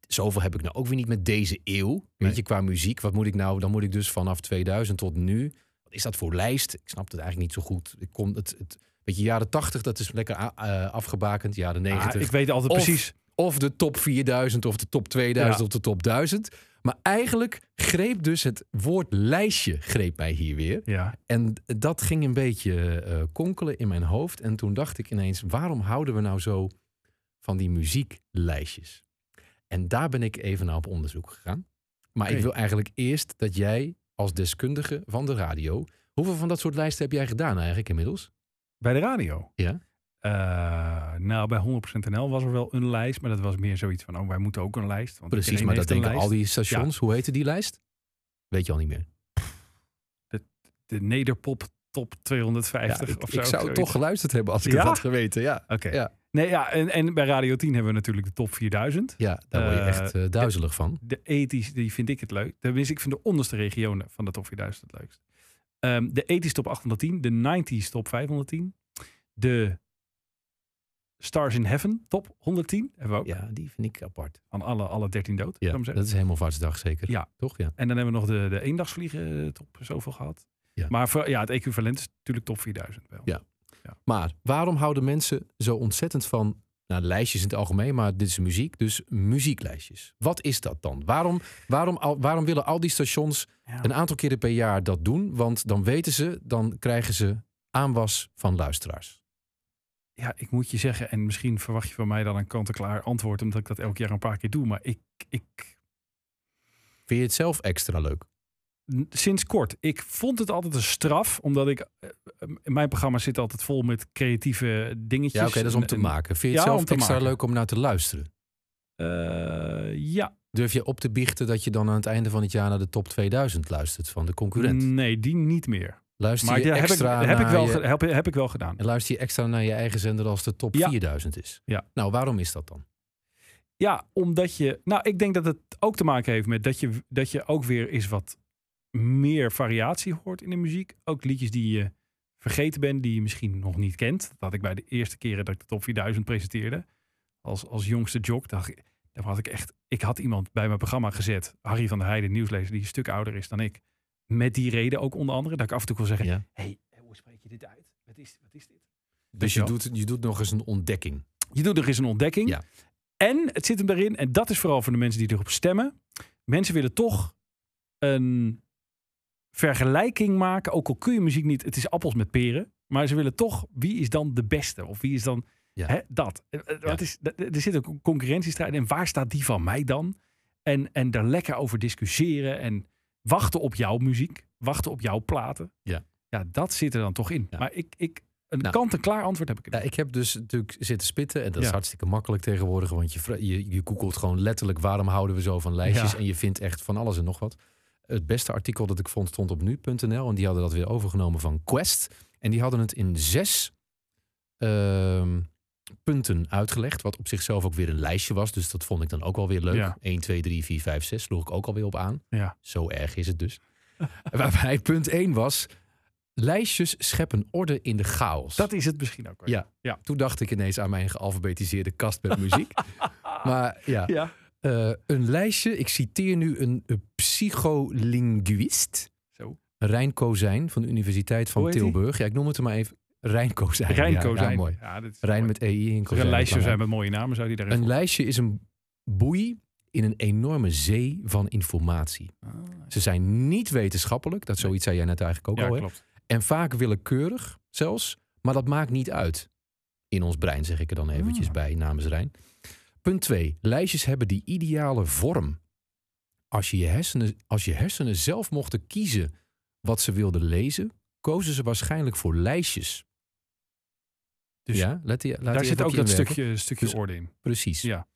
[0.00, 1.88] zoveel heb ik nou ook weer niet met deze eeuw.
[1.88, 2.04] Nee.
[2.16, 3.00] Weet je, qua muziek.
[3.00, 3.60] Wat moet ik nou?
[3.60, 5.52] Dan moet ik dus vanaf 2000 tot nu.
[5.82, 6.74] Wat is dat voor lijst?
[6.74, 7.94] Ik snap het eigenlijk niet zo goed.
[7.98, 11.54] Ik kon het, het weet je, jaren 80, dat is lekker eh, afgebakend.
[11.54, 12.14] Jaren 90.
[12.14, 13.14] Ah, ik weet altijd Of- precies.
[13.40, 15.64] Of de top 4000 of de top 2000 Ja.
[15.64, 16.48] of de top 1000.
[16.82, 20.80] Maar eigenlijk greep dus het woord lijstje greep mij hier weer.
[20.84, 21.14] Ja.
[21.26, 24.40] En dat ging een beetje eh, konkelen in mijn hoofd.
[24.40, 26.68] En toen dacht ik ineens, waarom houden we nou zo
[27.40, 29.04] van die muzieklijstjes?
[29.68, 31.66] En daar ben ik even naar op onderzoek gegaan.
[32.12, 35.84] Maar ik wil eigenlijk eerst dat jij als deskundige van de radio...
[36.12, 38.30] Hoeveel van dat soort lijsten heb jij gedaan eigenlijk inmiddels?
[38.78, 39.52] Bij de radio?
[39.54, 39.78] Ja.
[40.20, 43.20] Eh, nou, bij 100% NL was er wel een lijst.
[43.20, 45.18] Maar dat was meer zoiets van, oh, wij moeten ook een lijst.
[45.18, 46.96] Want Precies, maar dat denken al die stations.
[46.96, 47.80] Hoe heette die lijst?
[48.48, 49.04] Weet je al niet meer.
[50.86, 53.38] De Nederpop top 250 Ja, ik, of zo.
[53.40, 53.80] ik zou zoiets.
[53.80, 54.78] toch geluisterd hebben als ik Ja?
[54.78, 55.42] het had geweten.
[55.42, 55.88] Ja, Oké.
[55.88, 56.12] Ja.
[56.30, 59.14] Nee, ja, en, en bij Radio 10 hebben we natuurlijk de top 4000.
[59.16, 60.98] ja daar word je Eh, echt eh, duizelig van.
[61.02, 62.54] De ethisch, die vind ik het leuk.
[62.60, 65.20] Tenminste, ik vind de onderste regionen van de top 4000 het leukst.
[65.78, 68.74] Ehm, de ethisch top 810, de 90s top 510,
[69.32, 69.78] de
[71.22, 73.26] Stars in Heaven top 110 hebben we ook.
[73.26, 74.40] Ja, die vind ik apart.
[74.48, 75.56] Van alle, alle 13 dood.
[75.58, 77.10] Ja, dat is helemaal vaartsdag zeker.
[77.10, 77.28] Ja.
[77.36, 77.58] Toch?
[77.58, 77.72] Ja.
[77.74, 80.46] En dan hebben we nog de, de eendagsvliegen eh, top zoveel gehad.
[80.72, 80.86] Ja.
[80.88, 83.20] Maar voor, ja, het equivalent is natuurlijk top 4000 wel.
[83.24, 83.42] Ja.
[84.04, 88.38] Maar waarom houden mensen zo ontzettend van nou, lijstjes in het algemeen, maar dit is
[88.38, 90.14] muziek, dus muzieklijstjes.
[90.18, 91.02] Wat is dat dan?
[91.04, 93.84] Waarom, waarom, al, waarom willen al die stations Ja.
[93.84, 95.36] een aantal keren per jaar dat doen?
[95.36, 97.36] Want dan weten ze, dan krijgen ze
[97.70, 99.19] aanwas van luisteraars.
[100.20, 103.42] Ja, ik moet je zeggen, en misschien verwacht je van mij dan een kant-en-klaar antwoord,
[103.42, 104.66] omdat ik dat elk jaar een paar keer doe.
[104.66, 105.78] Maar ik, ik
[107.04, 108.24] Vind je het zelf extra leuk?
[109.10, 109.76] Sinds kort.
[109.80, 111.86] Ik vond het altijd een straf, omdat ik.
[111.98, 112.10] eh,
[112.64, 115.40] Mijn programma zit altijd vol met creatieve dingetjes.
[115.40, 116.36] Ja, oké, dat is om te en, maken.
[116.36, 117.28] Vind je Ja, het zelf extra maken.
[117.28, 118.32] leuk om naar te luisteren?
[118.96, 120.38] eh, ja.
[120.50, 122.78] Durf je op te biechten dat je dan aan het einde van het jaar naar
[122.78, 124.82] de top 2000 luistert van de concurrent?
[124.82, 126.02] Nee, die niet meer.
[126.20, 128.34] Luister Maar je ja, heb, ik, extra heb, ik naar wel, je- heb, heb ik
[128.34, 128.78] wel gedaan.
[128.78, 130.88] En luister je extra naar je eigen zender als de top Ja.
[130.88, 131.62] 4000 is?
[131.64, 131.86] Ja.
[131.94, 132.84] Nou, waarom is dat dan?
[133.76, 134.80] Ja, omdat je.
[134.84, 137.64] Nou, ik denk dat het ook te maken heeft met dat je, dat je ook
[137.64, 138.38] weer eens wat
[138.98, 140.94] meer variatie hoort in de muziek.
[141.04, 141.92] Ook liedjes die je
[142.38, 144.20] vergeten bent, die je misschien nog niet kent.
[144.28, 146.86] Dat had ik bij de eerste keren dat ik de top 4000 presenteerde.
[147.40, 148.48] Als, als jongste jock.
[148.48, 149.72] Dacht ik, dan had ik echt.
[149.88, 153.08] Ik had iemand bij mijn programma gezet, Harry van der Heijden, nieuwslezer, die een stuk
[153.08, 153.80] ouder is dan ik.
[154.30, 155.56] Met die reden ook onder andere.
[155.56, 156.46] Dat ik af en toe wil zeggen: Ja.
[156.52, 157.92] hey, hoe spreek je dit uit?
[158.04, 158.80] Wat is, wat is dit?
[159.30, 161.24] Dus je doet, je doet nog eens een ontdekking.
[161.52, 162.48] Je doet er eens een ontdekking.
[162.48, 162.62] Ja.
[163.16, 166.00] En het zit hem daarin, en dat is vooral voor de mensen die erop stemmen.
[166.44, 167.34] Mensen willen toch
[167.98, 168.62] een
[169.56, 170.72] vergelijking maken.
[170.72, 172.72] Ook al kun je muziek niet, het is appels met peren.
[172.86, 174.86] Maar ze willen toch, wie is dan de beste?
[174.86, 175.86] Of wie is dan Ja.
[175.86, 176.44] hè, dat?
[176.48, 178.74] Eh, eh, is, er er zit een concurrentiestrijd.
[178.74, 180.14] En waar staat die van mij dan?
[180.62, 182.60] En, en daar lekker over discussiëren.
[182.60, 182.86] En
[183.22, 184.44] wachten op jouw muziek.
[184.58, 185.72] Wachten op jouw platen.
[185.82, 186.04] Ja.
[186.28, 187.46] Ja, dat zit er dan toch in.
[187.50, 187.58] Ja.
[187.58, 188.74] Maar ik, ik, een Nou.
[188.74, 191.44] kant-en-klaar antwoord heb ik er Ja, ik heb dus natuurlijk zitten spitten.
[191.44, 192.90] En dat is hartstikke makkelijk tegenwoordig.
[192.90, 196.12] Want je, je, je googelt gewoon letterlijk waarom houden we zo van lijstjes.
[196.12, 196.18] Ja.
[196.18, 197.56] En je vindt echt van alles en nog wat.
[198.06, 200.28] Het beste artikel dat ik vond stond op nu.nl.
[200.28, 202.14] En die hadden dat weer overgenomen van Quest.
[202.38, 203.72] En die hadden het in zes
[204.58, 205.40] ehm,
[206.02, 207.02] punten uitgelegd.
[207.02, 208.52] Wat op zichzelf ook weer een lijstje was.
[208.52, 209.74] Dus dat vond ik dan ook wel weer leuk.
[209.74, 209.96] Ja.
[210.00, 212.22] 1, 2, 3, 4, 5, 6 sloeg ik ook alweer op aan.
[212.28, 212.56] Ja.
[212.60, 213.60] Zo erg is het dus.
[214.30, 215.66] Waarbij punt 1 was...
[216.34, 218.56] Lijstjes scheppen orde in de chaos.
[218.56, 219.40] Dat is het misschien ook.
[219.40, 219.48] wel.
[219.54, 219.66] Ja.
[219.80, 219.98] Ja.
[220.02, 222.72] Toen dacht ik ineens aan mijn gealfabetiseerde kast met muziek.
[223.44, 224.32] maar ja, Ja.
[224.60, 225.78] eh, een lijstje.
[225.78, 229.10] Ik citeer nu een, een psycholinguïst.
[229.32, 229.58] Zo.
[229.78, 231.72] Rijn Kozijn van de Universiteit van die?
[231.72, 232.18] Tilburg.
[232.18, 232.96] Ja, ik noem het er maar even.
[233.20, 233.92] Rijn Kozijn.
[233.92, 234.76] Rijnko ja, mooi.
[234.80, 235.52] Ja, is Rijn mooi.
[235.52, 236.26] met EI in Kozijn.
[236.26, 238.68] een lijstje zijn met mooie namen, zou die daar Een lijstje is een
[239.04, 242.30] boei in een enorme zee van informatie.
[242.40, 242.54] Ah,
[242.88, 244.44] Ze zijn niet wetenschappelijk.
[244.46, 245.72] Dat zoiets zei jij net eigenlijk ook ja, al.
[245.74, 245.78] hè?
[245.78, 246.04] klopt.
[246.26, 248.16] En vaak willekeurig zelfs.
[248.42, 249.50] Maar dat maakt niet uit.
[250.08, 251.52] In ons brein zeg ik er dan eventjes Ah.
[251.52, 252.30] bij namens Rijn.
[253.00, 253.58] Punt 2.
[253.60, 255.60] Lijstjes hebben die ideale vorm.
[256.48, 259.34] Als je, je hersenen, als je hersenen zelf mochten kiezen
[259.80, 263.04] wat ze wilden lezen, kozen ze waarschijnlijk voor lijstjes.
[264.70, 266.34] Dus ja, let die, laat daar zit ook dat inwerken.
[266.34, 267.30] stukje, stukje Dus- orde in.
[267.42, 267.82] Precies.
[267.82, 268.06] Ja.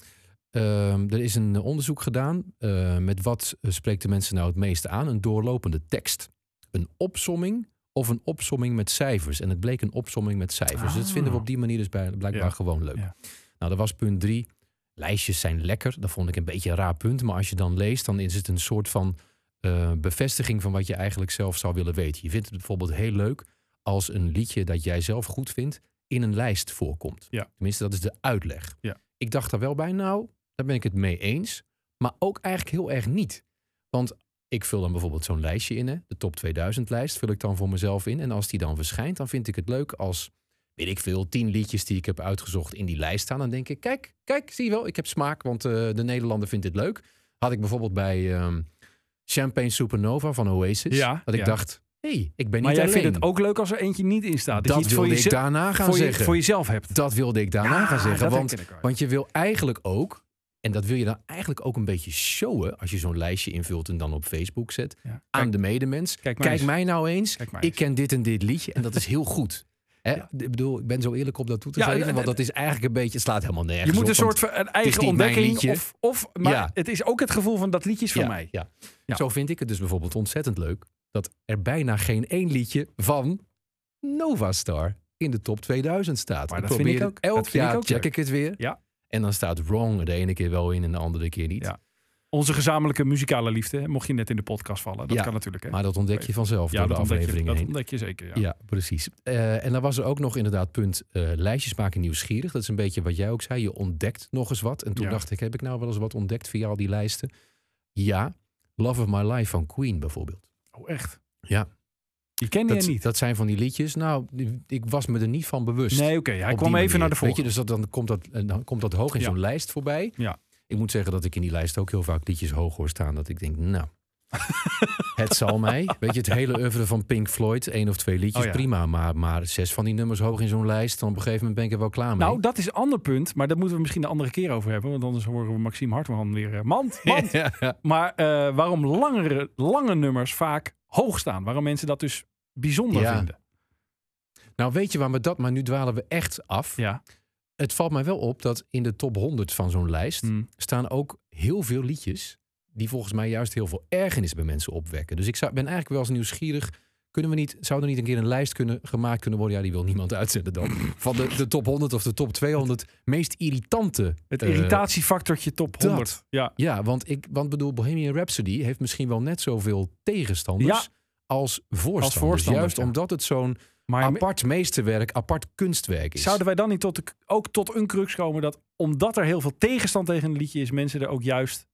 [0.50, 4.56] Ehm, er is een onderzoek gedaan eh, met wat eh, spreekt de mensen nou het
[4.56, 5.08] meeste aan?
[5.08, 6.28] Een doorlopende tekst,
[6.70, 9.40] een opsomming of een opsomming met cijfers.
[9.40, 10.80] En het bleek een opsomming met cijfers.
[10.82, 11.12] Dus dat Ah.
[11.12, 12.50] vinden we op die manier dus blijkbaar Ja.
[12.50, 12.96] gewoon leuk.
[12.96, 13.16] Ja.
[13.58, 14.46] Nou, dat was punt drie.
[14.94, 15.94] Lijstjes zijn lekker.
[16.00, 17.22] Dat vond ik een beetje een raar punt.
[17.22, 19.16] Maar als je dan leest, dan is het een soort van
[19.60, 22.20] eh, bevestiging van wat je eigenlijk zelf zou willen weten.
[22.22, 23.44] Je vindt het bijvoorbeeld heel leuk
[23.82, 25.80] als een liedje dat jij zelf goed vindt
[26.14, 27.26] in een lijst voorkomt.
[27.30, 27.50] Ja.
[27.54, 28.76] Tenminste, dat is de uitleg.
[28.80, 29.00] Ja.
[29.16, 31.62] Ik dacht daar wel bij, nou, daar ben ik het mee eens.
[31.96, 33.44] Maar ook eigenlijk heel erg niet.
[33.90, 34.12] Want
[34.48, 37.56] ik vul dan bijvoorbeeld zo'n lijstje in, hè, de top 2000 lijst, vul ik dan
[37.56, 38.20] voor mezelf in.
[38.20, 40.30] En als die dan verschijnt, dan vind ik het leuk als,
[40.74, 43.38] weet ik veel, tien liedjes die ik heb uitgezocht in die lijst staan.
[43.38, 46.48] Dan denk ik, kijk, kijk, zie je wel, ik heb smaak, want eh, de Nederlander
[46.48, 47.02] vindt dit leuk.
[47.38, 48.62] Had ik bijvoorbeeld bij ehm,
[49.24, 50.96] Champagne Supernova van Oasis.
[50.96, 51.46] Ja, dat ik ja.
[51.46, 53.00] dacht, hey, ik ben Maar niet jij alleen.
[53.02, 54.64] vindt het ook leuk als er eentje niet in staat.
[54.64, 56.24] dat je iets wilde voor, ik jezelf- daarna gaan voor, je, zeggen.
[56.24, 56.94] voor jezelf hebt.
[56.94, 58.20] Dat wilde ik daarna Ja, gaan zeggen.
[58.30, 60.24] dat Want, want je wil eigenlijk ook,
[60.60, 63.88] en dat wil je dan eigenlijk ook een beetje showen, als je zo'n lijstje invult
[63.88, 65.22] en dan op Facebook zet, Ja.
[65.30, 66.16] aan de medemens.
[66.20, 68.94] Kijk maar mij nou eens, Kijk maar ik ken dit en dit liedje en dat
[68.94, 69.64] is heel goed.
[70.02, 70.14] Hè?
[70.14, 70.28] Ja.
[70.36, 72.86] Ik bedoel, ik ben zo eerlijk om dat toe te Ja, want dat is eigenlijk
[72.86, 75.70] een beetje, het slaat helemaal nergens Je moet een soort van een eigen ontdekking.
[75.70, 76.70] Of, of, maar Ja.
[76.74, 78.48] het is ook het gevoel van dat liedje is van mij.
[78.50, 78.68] Ja.
[79.06, 80.84] Zo vind ik het dus bijvoorbeeld ontzettend leuk
[81.14, 83.40] dat er bijna geen één liedje van
[84.00, 86.50] Nova Star in de top 2000 staat.
[86.50, 88.04] Maar ik dat vind probeer ik ook- Elk vind ik jaar ook check leuk.
[88.04, 88.54] ik het weer.
[88.56, 88.82] Ja.
[89.08, 91.64] En dan staat Wrong de ene keer wel in en de andere keer niet.
[91.64, 91.80] Ja.
[92.28, 95.06] Onze gezamenlijke muzikale liefde, mocht je net in de podcast vallen.
[95.08, 95.64] Dat Ja, kan natuurlijk.
[95.64, 95.70] Hè?
[95.70, 97.66] Maar dat ontdek je vanzelf ja, door de dat afleveringen dat heen.
[97.66, 98.26] ontdek je zeker.
[98.26, 98.32] Ja.
[98.40, 99.08] Ja, precies.
[99.22, 102.52] Eh, en dan was er ook nog inderdaad punt eh, lijstjes maken nieuwsgierig.
[102.52, 103.60] Dat is een beetje wat jij ook zei.
[103.62, 104.82] Je ontdekt nog eens wat.
[104.82, 107.32] En toen dacht ik, heb ik nou wel eens wat ontdekt via al die lijsten?
[107.92, 108.32] Ja,
[108.74, 110.46] Love of My Life van Queen bijvoorbeeld.
[110.78, 111.20] Oh, echt?
[111.40, 111.68] Ja.
[112.34, 113.02] Die kende Dat, je niet?
[113.02, 113.94] dat zijn van die liedjes.
[113.94, 114.26] Nou,
[114.66, 116.00] ik was me er niet van bewust.
[116.00, 116.32] nee, oké.
[116.32, 117.40] hij kwam even naar de Weet volgende.
[117.42, 119.26] je, dus dat, dan, komt dat, eh, dan komt dat hoog in Ja.
[119.26, 120.12] zo'n lijst voorbij.
[120.16, 120.36] Ja.
[120.66, 123.14] Ik moet zeggen dat ik in die lijst ook heel vaak liedjes hoog hoor staan.
[123.14, 123.86] Dat ik denk, nou,
[125.24, 125.88] het zal mij.
[126.00, 128.50] Weet je, het hele oeuvre van Pink Floyd, één of twee liedjes, Oh ja.
[128.52, 128.86] prima.
[128.86, 131.56] Maar, maar zes van die nummers hoog in zo'n lijst, dan op een gegeven moment
[131.56, 132.26] ben ik er wel klaar mee.
[132.28, 134.70] Nou, dat is een ander punt, maar daar moeten we misschien de andere keer over
[134.70, 134.90] hebben.
[134.90, 136.54] Want anders horen we Maxime Hartman weer.
[136.54, 137.32] eh, mand, mand.
[137.32, 137.78] ja, ja.
[137.82, 141.44] Maar eh, waarom langere, lange nummers vaak hoog staan?
[141.44, 143.38] Waarom mensen dat dus bijzonder vinden?
[144.56, 146.76] Nou, weet je waar me dat, maar nu dwalen we echt af.
[146.76, 147.02] Ja.
[147.56, 150.42] Het valt mij wel op dat in de top 100 van zo'n lijst Hm.
[150.56, 152.38] staan ook heel veel liedjes
[152.74, 155.16] die volgens mij juist heel veel ergernis bij mensen opwekken.
[155.16, 156.70] Dus ik zou, ben eigenlijk wel eens nieuwsgierig.
[157.10, 159.56] Kunnen we niet, zou er niet een keer een lijst kunnen, gemaakt kunnen worden?
[159.56, 160.70] Ja, die wil niemand uitzetten dan.
[160.96, 164.14] Van de, de top 100 of de top 200 meest irritante.
[164.28, 166.08] Het eh, irritatiefactortje top 100.
[166.08, 166.24] dat.
[166.28, 166.52] Ja.
[166.56, 170.92] ja, want ik want bedoel, Bohemian Rhapsody heeft misschien wel net zoveel tegenstanders Ja.
[171.26, 172.14] als voorstanders.
[172.14, 172.84] voorstanders, juist ja.
[172.84, 176.22] omdat het zo'n Maar apart meesterwerk, apart kunstwerk is.
[176.22, 179.40] zouden wij dan niet tot de, ook tot een crux komen dat omdat er heel
[179.40, 181.66] veel tegenstand tegen een liedje is, mensen er ook juist.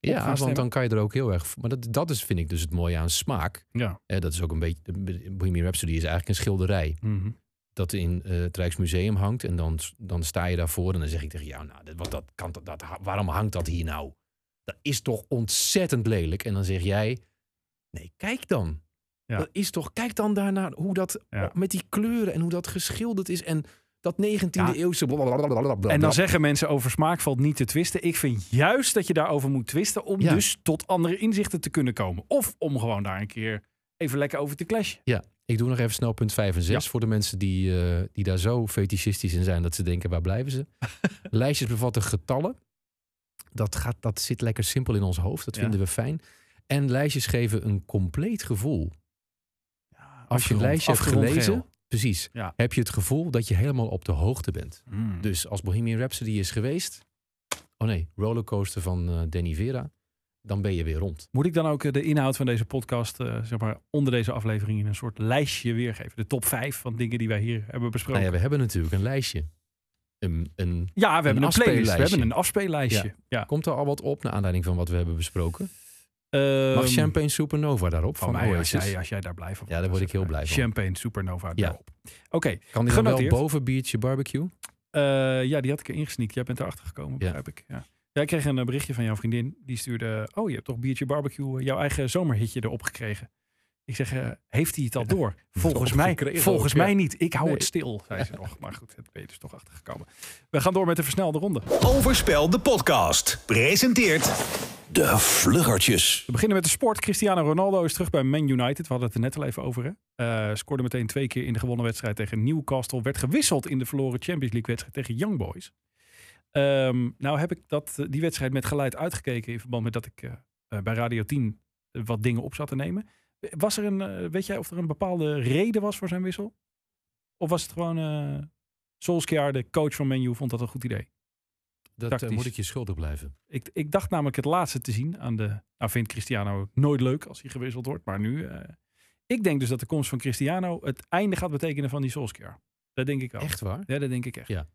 [0.00, 0.56] Ja, want stemmen?
[0.56, 1.56] dan kan je er ook heel erg.
[1.56, 3.66] Maar dat, dat is, vind ik dus het mooie aan smaak.
[3.70, 4.00] Ja.
[4.06, 4.92] Eh, dat is ook een beetje.
[5.30, 6.96] Bohemian Rhapsody is eigenlijk een schilderij.
[7.00, 7.30] Mhm.
[7.72, 9.44] dat in eh, het Rijksmuseum hangt.
[9.44, 12.10] En dan, dan sta je daarvoor en dan zeg ik tegen jou, nou, dat, wat,
[12.10, 14.12] dat kan, dat, dat, waarom hangt dat hier nou?
[14.64, 16.44] Dat is toch ontzettend lelijk.
[16.44, 17.18] En dan zeg jij,
[17.90, 18.80] nee, kijk dan.
[19.24, 19.38] Ja.
[19.38, 21.50] Dat is toch, kijk dan daarnaar hoe dat Ja.
[21.54, 23.42] met die kleuren en hoe dat geschilderd is.
[23.42, 23.64] En
[24.14, 24.72] dat 19e Ja.
[24.74, 25.90] eeuwse blablabla.
[25.90, 28.02] En dan zeggen mensen over smaak valt niet te twisten.
[28.02, 30.34] Ik vind juist dat je daarover moet twisten om Ja.
[30.34, 32.24] dus tot andere inzichten te kunnen komen.
[32.28, 33.62] Of om gewoon daar een keer
[33.96, 35.00] even lekker over te clashen.
[35.04, 36.90] Ja, ik doe nog even snel punt 5 en 6 Ja.
[36.90, 40.20] voor de mensen die, eh, die daar zo fetichistisch in zijn dat ze denken, waar
[40.20, 40.66] blijven ze?
[41.30, 42.56] Lijstjes bevatten getallen.
[43.52, 45.60] Dat, gaat, dat zit lekker simpel in ons hoofd, dat Ja.
[45.62, 46.20] vinden we fijn.
[46.66, 48.90] En lijstjes geven een compleet gevoel.
[50.28, 51.66] Als je een lijstje hebt gelezen, geel.
[51.88, 52.52] Precies, Ja.
[52.56, 54.82] heb je het gevoel dat je helemaal op de hoogte bent.
[54.90, 55.20] Mm.
[55.20, 57.04] Dus als Bohemian Rhapsody is geweest,
[57.76, 59.90] oh nee, Rollercoaster van eh, Danny Vera,
[60.42, 61.28] dan ben je weer rond.
[61.30, 64.32] Moet ik dan ook eh, de inhoud van deze podcast, eh, zeg maar, onder deze
[64.32, 66.12] aflevering in een soort lijstje weergeven?
[66.16, 68.22] De top 5 van dingen die wij hier hebben besproken.
[68.22, 69.46] Nou ja, we hebben natuurlijk een lijstje.
[70.18, 71.92] Een, een, ja, we hebben een, playlist.
[71.92, 73.14] We hebben een afspeellijstje.
[73.28, 73.44] Ja.
[73.44, 75.68] Komt er al wat op naar aanleiding van wat we hebben besproken?
[76.36, 79.66] Ehm, Mag Champagne Supernova daarop van van mij, als jij, als jij daar blij van
[79.70, 80.56] Ja, daar word ik heel blij van.
[80.56, 81.68] Champagne Supernova Ja.
[81.68, 81.90] erop.
[82.30, 84.48] Oké, Kan die dan wel boven Biertje Barbecue?
[84.90, 86.34] eh, ja, die had ik erin gesneakt.
[86.34, 87.18] Jij bent erachter gekomen, Ja.
[87.18, 87.64] begrijp ik.
[87.68, 87.84] Ja.
[88.12, 89.56] Jij kreeg een eh, berichtje van jouw vriendin.
[89.64, 93.30] Die stuurde, oh, je hebt toch Biertje Barbecue, eh, jouw eigen zomerhitje erop gekregen.
[93.86, 95.34] Ik zeg, eh, heeft hij het al door?
[95.52, 97.14] Volgens mij, volgens ook, mij niet.
[97.20, 97.54] Ik hou Nee.
[97.54, 98.58] het stil, zei ze nog.
[98.58, 100.06] Maar goed, het ben je dus toch achtergekomen.
[100.50, 101.62] We gaan door met de versnelde ronde.
[101.84, 103.42] Overspel de podcast.
[103.46, 104.24] Presenteert
[104.92, 106.22] De Vluggertjes.
[106.26, 107.00] We beginnen met de sport.
[107.00, 108.86] Cristiano Ronaldo is terug bij Man United.
[108.86, 109.84] We hadden het er net al even over.
[109.84, 109.90] Hè?
[110.50, 113.02] Eh, scoorde meteen twee keer in de gewonnen wedstrijd tegen Newcastle.
[113.02, 115.72] Werd gewisseld in de verloren Champions League wedstrijd tegen Young Boys.
[116.50, 120.06] Ehm, nou heb ik dat, eh, die wedstrijd met geluid uitgekeken in verband met dat
[120.06, 120.30] ik
[120.82, 123.08] bij Radio 10 wat dingen op zat te nemen.
[123.40, 126.56] Was er een, eh, weet jij of er een bepaalde reden was voor zijn wissel?
[127.36, 128.42] Of was het gewoon eh
[128.98, 131.08] Solskjaer, de coach van Man U, vond dat een goed idee?
[131.94, 133.36] Dat eh, moet ik je schuldig blijven.
[133.46, 135.46] Ik, ik dacht namelijk het laatste te zien aan de.
[135.78, 138.04] Nou, vindt Cristiano nooit leuk als hij gewisseld wordt.
[138.04, 138.48] Maar nu.
[139.26, 142.60] ik denk dus dat de komst van Cristiano het einde gaat betekenen van die Solskjaer.
[142.92, 143.40] Dat denk ik wel.
[143.40, 143.82] Echt waar?
[143.86, 144.48] Ja, dat denk ik echt.
[144.48, 144.68] Ja.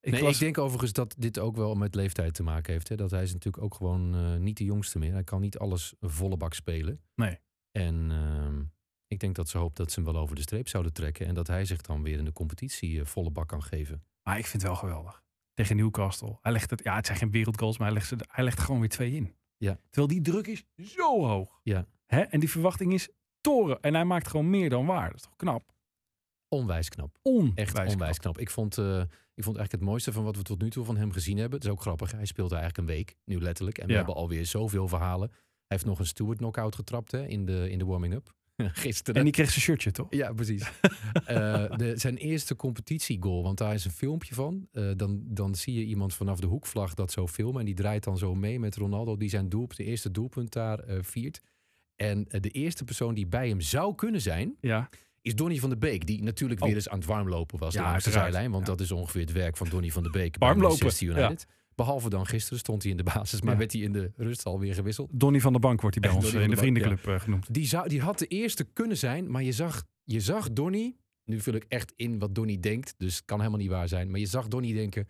[0.00, 2.88] Ik, nee, las- ik denk overigens dat dit ook wel met leeftijd te maken heeft.
[2.88, 2.96] Hè?
[2.96, 5.12] Dat hij is natuurlijk ook gewoon niet de jongste meer.
[5.12, 7.00] Hij kan niet alles volle bak spelen.
[7.14, 7.38] Nee.
[7.72, 8.62] En ehm,
[9.06, 11.26] ik denk dat ze hoopt dat ze hem wel over de streep zouden trekken.
[11.26, 14.04] En dat hij zich dan weer in de competitie eh, volle bak kan geven.
[14.22, 15.22] Maar ik vind het wel geweldig.
[15.54, 16.38] Tegen Newcastle.
[16.42, 16.82] Hij legt het.
[16.84, 19.12] Ja, het zijn geen wereldgoals, maar hij legt, ze, hij legt er gewoon weer twee
[19.12, 19.34] in.
[19.56, 19.78] Ja.
[19.90, 21.60] Terwijl die druk is zo hoog.
[21.62, 21.86] Ja.
[22.06, 22.20] Hè?
[22.20, 23.08] En die verwachting is
[23.40, 23.80] toren.
[23.80, 25.06] En hij maakt gewoon meer dan waar.
[25.06, 25.72] Dat is toch knap?
[26.48, 27.18] Onwijs knap.
[27.22, 28.38] Onwijs Echt onwijs knap.
[28.38, 29.00] Ik vond, eh,
[29.34, 31.58] ik vond eigenlijk het mooiste van wat we tot nu toe van hem gezien hebben.
[31.58, 32.12] Het is ook grappig.
[32.12, 33.78] Hij speelt eigenlijk een week, nu letterlijk.
[33.78, 33.96] En we Ja.
[33.96, 35.32] hebben alweer zoveel verhalen.
[35.68, 38.32] Hij heeft nog een Stewart knockout getrapt hè, in de, in de warming-up.
[38.56, 39.14] Gisteren.
[39.14, 40.06] En die kreeg zijn shirtje, toch?
[40.10, 40.70] Ja, precies.
[41.24, 44.68] Eh, de, zijn eerste competitiegoal, want daar is een filmpje van.
[44.72, 47.60] Eh, dan, dan zie je iemand vanaf de hoekvlag dat zo filmen.
[47.60, 50.78] En die draait dan zo mee met Ronaldo, die zijn doel, de eerste doelpunt daar
[50.78, 51.40] eh, viert.
[51.96, 54.88] En de eerste persoon die bij hem zou kunnen zijn, Ja.
[55.20, 56.06] is Donny van de Beek.
[56.06, 56.66] Die natuurlijk Oh.
[56.66, 58.50] weer eens aan het warmlopen was Ja, de zijlijn.
[58.50, 58.72] Want Ja.
[58.72, 61.46] dat is ongeveer het werk van Donny van de Beek bij Warmlopen, Manchester United.
[61.78, 63.58] Behalve dan gisteren stond hij in de basis, maar Ja.
[63.58, 65.10] werd hij in de rust alweer gewisseld.
[65.12, 67.54] Donny van de Bank wordt hij bij ons Donny eh, in de vriendenclub eh, genoemd.
[67.54, 70.96] Die, zou, die had de eerste kunnen zijn, maar je zag, je zag Donny.
[71.24, 74.10] Nu vul ik echt in wat Donny denkt, dus het kan helemaal niet waar zijn.
[74.10, 75.08] Maar je zag Donny denken: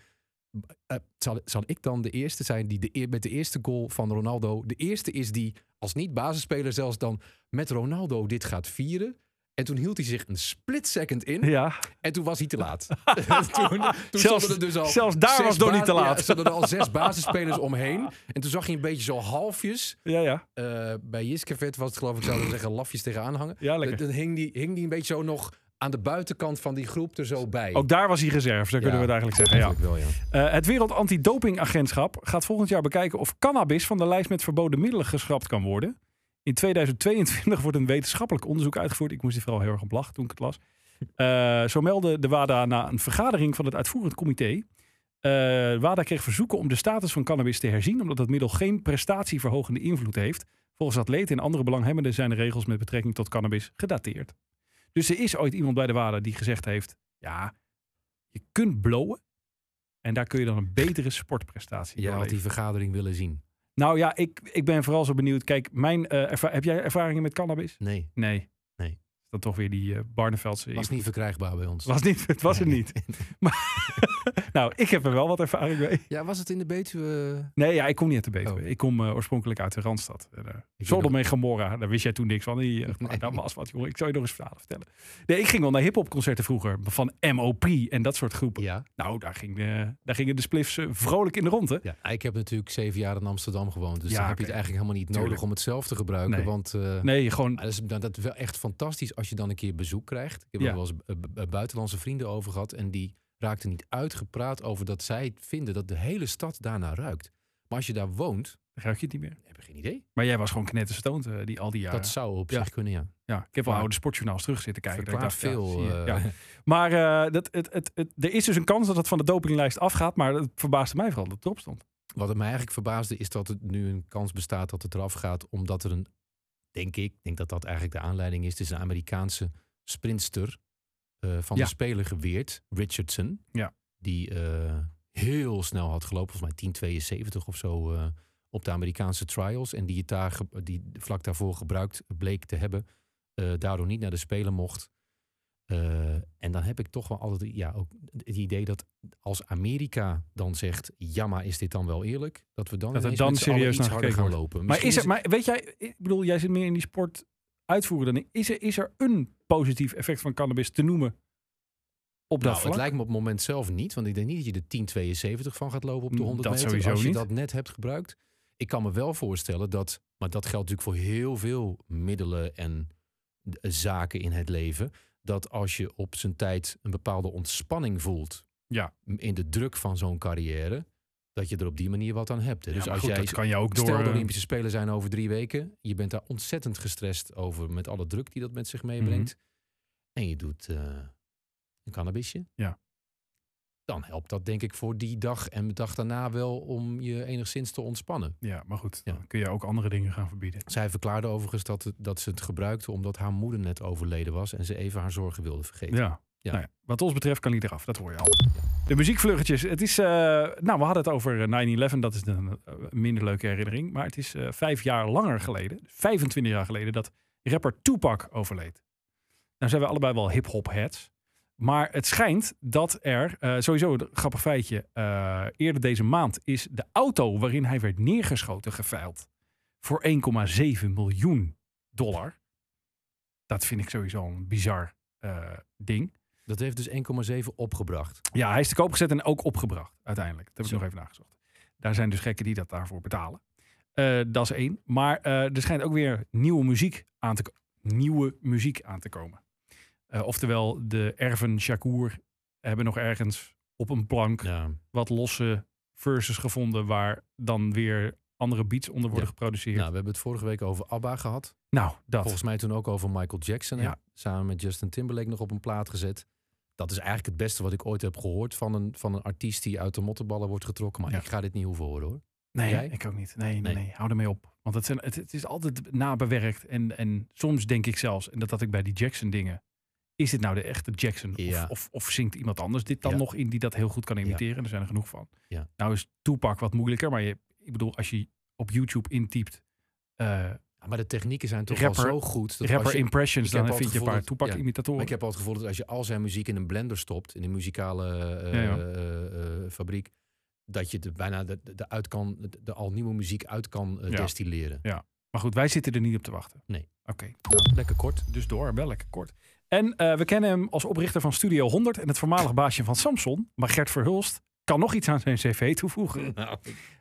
[0.86, 3.88] eh, zal, zal ik dan de eerste zijn die de, eer- met de eerste goal
[3.88, 4.62] van Ronaldo.
[4.66, 9.16] De eerste is die, als niet basisspeler zelfs dan, met Ronaldo dit gaat vieren.
[9.58, 11.42] En toen hield hij zich een split second in.
[11.42, 12.86] Ja, En toen was hij te laat.
[13.52, 13.68] toen
[14.10, 16.16] toen Zelfs- er dus al zelfs daar zes was te laat.
[16.16, 18.08] Ja, stonden er al zes basisspelers omheen.
[18.32, 19.96] En toen zag je een beetje zo halfjes.
[20.02, 20.46] ja, ja.
[20.54, 23.56] eh, bij Jiskevet was het geloof ik, zouden zeggen, lafjes tegenaan hangen.
[23.58, 23.96] Ja, lekker.
[23.96, 27.18] Dan hing die, hing die een beetje zo nog aan de buitenkant van die groep
[27.18, 27.74] er zo bij.
[27.74, 29.58] Ook daar was hij reserve, zo kunnen we het eigenlijk zeggen.
[29.58, 29.80] Ja.
[29.80, 30.06] Wel, ja.
[30.30, 34.80] Eh, het Wereld Antidopingagentschap gaat volgend jaar bekijken of cannabis van de lijst met verboden
[34.80, 35.98] middelen geschrapt kan worden.
[36.48, 39.12] In 2022 wordt een wetenschappelijk onderzoek uitgevoerd.
[39.12, 40.58] Ik moest er vooral heel erg op lachen toen ik het las.
[41.14, 44.62] Eh, zo meldde de WADA na een vergadering van het uitvoerend comité.
[45.20, 48.82] Eh WADA kreeg verzoeken om de status van cannabis te herzien, omdat het middel geen
[48.82, 50.44] prestatieverhogende invloed heeft.
[50.76, 54.34] Volgens atleten en andere belanghebbenden zijn de regels met betrekking tot cannabis gedateerd.
[54.92, 57.54] Dus er is ooit iemand bij de WADA die gezegd heeft: ja,
[58.30, 59.20] je kunt blowen.
[60.00, 63.42] En daar kun je dan een betere sportprestatie door had die vergadering willen zien.
[63.78, 65.44] Nou ja, ik, ik ben vooral zo benieuwd.
[65.44, 67.76] Kijk, mijn, erva- heb jij ervaringen met cannabis?
[67.78, 68.48] Nee, Nee.
[69.30, 70.72] Dat toch weer die eh Barneveldse...
[70.74, 71.84] was niet verkrijgbaar bij ons.
[71.84, 72.92] Was niet, het was het niet.
[73.38, 73.56] Maar,
[74.52, 76.00] Nou, ik heb er wel wat ervaring mee.
[76.08, 77.50] Ja, was het in de Betuwe?
[77.54, 78.60] Nee, ja, ik kom niet uit de Betuwe.
[78.60, 78.66] Oh.
[78.66, 80.28] Ik kom eh, oorspronkelijk uit de Randstad.
[80.32, 80.42] Eh,
[80.76, 82.58] Ik Sodom en Gomorra, daar wist jij toen niks van.
[82.58, 83.18] Die, Nee.
[83.32, 83.88] was wat, jongen.
[83.88, 84.86] Ik zal je nog eens verhalen vertellen.
[85.26, 86.78] Nee, ik ging wel naar hiphopconcerten vroeger.
[86.82, 88.62] Van MOP en dat soort groepen.
[88.62, 88.82] Ja.
[88.96, 91.80] Nou, daar, ging, de, daar gingen de spliffs vrolijk in de ronde.
[91.82, 92.10] ja.
[92.10, 94.00] Ik heb natuurlijk zeven jaar in Amsterdam gewoond.
[94.00, 95.26] Dus Ja, dan heb je het eigenlijk helemaal niet Tuurlijk.
[95.28, 96.36] nodig om het zelf te gebruiken.
[96.36, 96.44] Nee.
[96.44, 97.54] Want Nee, gewoon...
[97.54, 100.42] dat, is, dat is wel echt fantastisch als je dan een keer bezoek krijgt.
[100.42, 100.66] Ik heb Ja.
[100.68, 102.72] er wel eens eh, b- buitenlandse vrienden over gehad.
[102.72, 107.32] En die raakten niet uitgepraat over dat zij vinden dat de hele stad daarna ruikt.
[107.68, 109.36] Maar als je daar woont, ruik je het niet meer.
[109.44, 110.04] heb je geen idee.
[110.12, 112.00] Maar jij was gewoon knetterstoned eh, die al die jaren.
[112.00, 112.58] Dat zou op Ja.
[112.58, 113.06] zich kunnen, ja.
[113.24, 115.04] Ja, ik heb wel oude sportjournaals terug zitten kijken.
[115.04, 115.90] dat ik dacht, veel.
[115.90, 116.20] eh, Ja.
[116.64, 116.92] Maar
[117.26, 119.78] eh, dat, het, het, het, er is dus een kans dat het van de dopinglijst
[119.78, 120.16] afgaat.
[120.16, 121.84] Maar het verbaasde mij vooral dat het erop stond.
[122.14, 125.12] Wat het mij eigenlijk verbaasde is dat het nu een kans bestaat dat het eraf
[125.12, 125.48] gaat.
[125.48, 126.06] Omdat er een,
[126.70, 128.50] denk ik, ik denk dat dat eigenlijk de aanleiding is.
[128.50, 129.50] Het is een Amerikaanse
[129.84, 130.58] sprintster
[131.18, 131.62] eh, van Ja.
[131.62, 133.44] de speler geweerd, Richardson.
[133.52, 133.74] Ja.
[133.98, 134.78] Die eh,
[135.12, 136.98] heel snel had gelopen, volgens mij
[137.30, 138.06] 10.72 of zo, eh,
[138.50, 139.72] op de Amerikaanse trials.
[139.72, 142.86] En die het daar, die vlak daarvoor gebruikt bleek te hebben.
[143.58, 144.90] daardoor niet naar de Spelen mocht.
[145.68, 148.84] Eh, en dan heb ik toch wel altijd ja, ook het idee dat
[149.20, 152.44] als Amerika dan zegt, ja maar is dit dan wel eerlijk?
[152.54, 154.64] Dat we dan, Dat dan serieus naar harder gaan lopen.
[154.64, 157.24] Maar, is er, maar weet jij, ik bedoel, jij zit meer in die sport
[157.64, 158.28] uitvoeren dan ik.
[158.32, 161.16] Is er, is er een positief effect van cannabis te noemen
[162.26, 162.66] op dat nou, vlak?
[162.72, 163.94] het lijkt me op het moment zelf niet.
[163.94, 166.42] Want ik denk niet dat je de 1072 van gaat lopen op de Mm, 100
[166.48, 166.68] dat meter.
[166.68, 167.16] sowieso als je niet.
[167.16, 168.16] dat net hebt gebruikt.
[168.56, 172.88] Ik kan me wel voorstellen dat, maar dat geldt natuurlijk voor heel veel middelen en
[173.60, 174.90] zaken in het leven.
[175.28, 178.94] Dat als je op zijn tijd een bepaalde ontspanning voelt Ja.
[179.16, 180.86] in de druk van zo'n carrière,
[181.32, 182.64] dat je er op die manier wat aan hebt.
[182.64, 182.72] hè.
[182.72, 183.84] Dus als goed, jij dat kan je ook door...
[183.84, 185.76] Stel de eh, Olympische Spelen zijn over drie weken.
[185.80, 189.36] Je bent daar ontzettend gestrest over met alle druk die dat met zich meebrengt.
[190.12, 190.76] En je doet eh,
[191.82, 192.46] een cannabisje.
[192.54, 192.78] Ja.
[193.88, 197.24] Dan helpt dat denk ik voor die dag en de dag daarna wel om je
[197.24, 198.36] enigszins te ontspannen.
[198.40, 199.12] Ja, maar goed, Ja.
[199.12, 200.60] dan kun je ook andere dingen gaan verbieden.
[200.66, 204.64] Zij verklaarde overigens dat, dat ze het gebruikte omdat haar moeder net overleden was en
[204.64, 205.96] ze even haar zorgen wilde vergeten.
[205.96, 206.20] Ja.
[206.40, 206.50] Ja.
[206.52, 208.28] Nou ja, wat ons betreft kan hij eraf, dat hoor je al.
[208.86, 209.62] De muziekvluggetjes.
[209.62, 213.24] Het is, eh, nou, we hadden het over eh, 9-11, dat is een eh, minder
[213.24, 213.92] leuke herinnering.
[213.92, 217.10] Maar het is eh, vijf jaar langer geleden, 25 jaar geleden, dat
[217.42, 218.82] rapper Tupac overleed.
[219.58, 221.10] Nou zijn we allebei wel hip-hop heads.
[221.58, 226.68] Maar het schijnt dat er, eh, sowieso een grappig feitje, eh, eerder deze maand is
[226.70, 229.28] de auto waarin hij werd neergeschoten geveild
[229.80, 231.56] voor 1,7 miljoen
[231.90, 232.38] dollar.
[233.46, 236.12] Dat vind ik sowieso een bizar eh, ding.
[236.44, 238.20] Dat heeft dus 1,7 opgebracht.
[238.32, 240.46] Ja, hij is te koop gezet en ook opgebracht uiteindelijk.
[240.46, 240.78] Dat heb ik Zo.
[240.78, 241.36] nog even nagezocht.
[241.76, 243.40] Daar zijn dus gekken die dat daarvoor betalen.
[244.32, 244.80] Dat is één.
[244.84, 249.42] Maar er schijnt ook weer nieuwe muziek aan te, nieuwe muziek aan te komen.
[250.08, 252.18] Eh, oftewel, de erven Shakur
[252.60, 254.70] hebben nog ergens op een plank Ja.
[254.90, 259.34] wat losse verses gevonden waar dan weer andere beats onder worden Ja.
[259.34, 259.76] geproduceerd.
[259.76, 261.56] Nou, Nou, we hebben het vorige week over ABBA gehad.
[262.06, 262.22] dat.
[262.22, 263.78] Volgens mij toen ook over Michael Jackson.
[263.80, 263.98] Ja.
[264.14, 266.26] Samen met Justin Timberlake nog op een plaat gezet.
[266.74, 269.62] Dat is eigenlijk het beste wat ik ooit heb gehoord van een, van een artiest
[269.62, 271.02] die uit de mottenballen wordt getrokken.
[271.02, 272.20] Maar ik ga dit niet hoeven horen hoor.
[272.52, 272.88] Nee, Jij?
[272.88, 273.36] ik ook niet.
[273.36, 273.74] Nee, nee, Nee.
[273.84, 273.92] nee.
[273.94, 274.52] Hou ermee op.
[274.62, 276.64] Want het, zijn, het, het is altijd nabewerkt.
[276.66, 279.62] En, en soms denk ik zelfs, en dat had ik bij die Jackson dingen.
[280.18, 281.32] Is dit nou de echte Jackson?
[281.34, 281.62] Ja.
[281.62, 283.16] Of, of, of zingt iemand anders dit dan Ja.
[283.18, 284.62] nog in die dat heel goed kan imiteren?
[284.62, 285.28] Er zijn er genoeg van.
[285.76, 287.10] Nou is Tupac wat moeilijker.
[287.10, 289.62] Maar je, ik bedoel, als je op YouTube intypt
[290.16, 290.50] eh,
[290.86, 292.58] maar de technieken zijn toch Rapper- wel zo goed.
[292.58, 294.22] Dat rapper als je, impressions, dan al vind je een paar.
[294.22, 294.94] Tupac-imitatoren.
[294.94, 296.98] maar ik heb al het gevoel dat als je al zijn muziek in een blender
[296.98, 298.08] stopt, in een muzikale
[298.42, 298.72] eh,
[299.64, 300.10] eh, fabriek,
[300.64, 304.00] dat je de, bijna de, de, uit kan, de, de al nieuwe muziek uit kan
[304.02, 304.16] eh, Ja.
[304.16, 304.80] destilleren.
[305.30, 306.62] Maar goed, wij zitten er niet op te wachten.
[306.66, 306.88] Nee.
[307.04, 307.24] Oké.
[307.50, 308.32] Nou, lekker kort.
[308.32, 309.32] Dus door, wel lekker kort.
[309.68, 312.96] En eh, we kennen hem als oprichter van Studio 100 en het voormalig baasje van
[312.96, 313.50] Samson.
[313.54, 316.32] Maar Gert Verhulst kan nog iets aan zijn cv toevoegen.
[316.34, 316.56] Nou,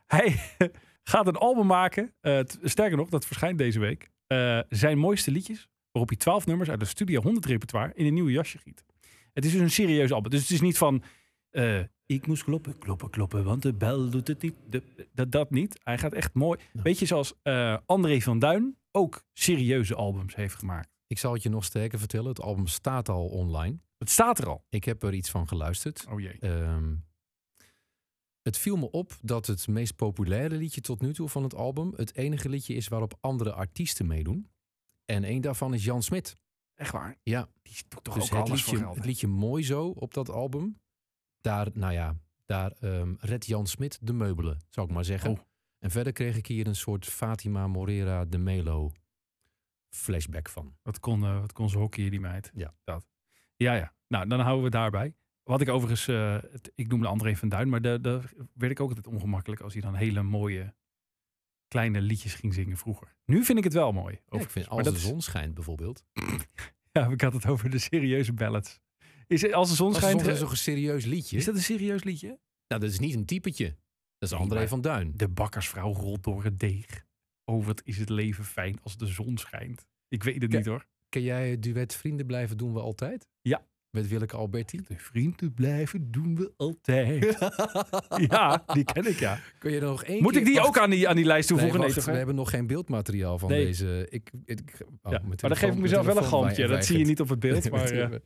[0.06, 0.40] Hij
[1.10, 2.14] gaat een album maken.
[2.20, 4.10] eh, sterker nog, dat verschijnt deze week.
[4.26, 8.14] Eh, zijn mooiste liedjes, waarop hij 12 nummers uit de Studio 100 repertoire in een
[8.14, 8.84] nieuw jasje giet.
[9.32, 10.30] Het is dus een serieus album.
[10.30, 11.02] Dus het is niet van...
[12.06, 14.54] ik moest kloppen, kloppen, kloppen, want de bel doet het niet.
[14.70, 15.80] De- dat, dat niet.
[15.84, 16.58] Hij gaat echt mooi.
[16.72, 17.34] Beetje zoals
[17.86, 20.88] André van Duin ook serieuze albums heeft gemaakt.
[21.08, 22.28] Ik zal het je nog sterker vertellen.
[22.28, 23.78] Het album staat al online.
[23.98, 24.64] Het staat er al.
[24.68, 26.06] Ik heb er iets van geluisterd.
[26.08, 26.38] Oh jee.
[26.38, 26.94] Ehm,
[28.42, 31.92] het viel me op dat het meest populaire liedje tot nu toe van het album
[31.96, 34.50] het enige liedje is waarop andere artiesten meedoen.
[35.04, 36.36] En één daarvan is Jan Smit.
[36.74, 37.16] Echt waar?
[37.22, 38.96] Ja, Die doet toch dus ook het alles voor liedje, geld.
[38.96, 40.80] het liedje Mooi Zo op dat album.
[41.40, 45.30] Daar, nou ja, daar ehm redt Jan Smit de meubelen, zou ik maar zeggen.
[45.30, 45.38] Oh.
[45.78, 48.92] En verder kreeg ik hier een soort Fatima Morera de Melo
[49.90, 50.76] flashback van.
[50.82, 52.50] Wat kon, eh, wat kon ze hockeyen, die meid.
[52.54, 52.74] Ja.
[52.84, 53.08] Dat.
[53.56, 53.94] Ja, ja.
[54.08, 55.14] Nou, dan houden we het daarbij.
[55.42, 58.88] Wat ik overigens, eh, het- ik noemde André van Duin, maar daar werd ik ook
[58.88, 60.74] altijd ongemakkelijk als hij dan hele mooie
[61.68, 63.16] kleine liedjes ging zingen vroeger.
[63.24, 64.20] Nu vind ik het wel mooi.
[64.28, 66.04] Ja, ik vind als de zon schijnt bijvoorbeeld.
[66.92, 68.80] Ja, ik had het over de serieuze ballads.
[69.26, 71.36] Is het, als de zon Als de schijnt, zon is toch een serieus liedje?
[71.36, 72.26] is dat een serieus liedje?
[72.68, 73.76] Nou, dat is niet een typetje.
[74.18, 75.12] Dat is André van Duin.
[75.16, 77.06] De bakkersvrouw rolt door het deeg.
[77.48, 79.86] Oh, wat is het leven fijn als de zon schijnt.
[80.08, 80.86] Ik weet het niet hoor.
[81.08, 83.26] Ken jij het duet Vrienden blijven doen we altijd?
[83.40, 83.66] Ja.
[83.90, 84.80] Met Willeke Alberti?
[84.88, 87.38] De vrienden blijven doen we altijd.
[88.28, 89.38] ja, die ken ik ja.
[89.58, 90.66] Kun je er nog één Moet keer- ik die Wacht.
[90.68, 91.80] ook aan die, aan die lijst toevoegen?
[91.80, 93.64] Nee, wacht, we hebben nog geen beeldmateriaal van Nee.
[93.64, 94.06] deze.
[94.10, 94.60] Ik, ik,
[95.02, 96.66] oh, Ja, maar dan geef ik mezelf wel een galmpje.
[96.66, 97.70] Dat zie je niet op het beeld.
[97.70, 98.18] Maar, eh,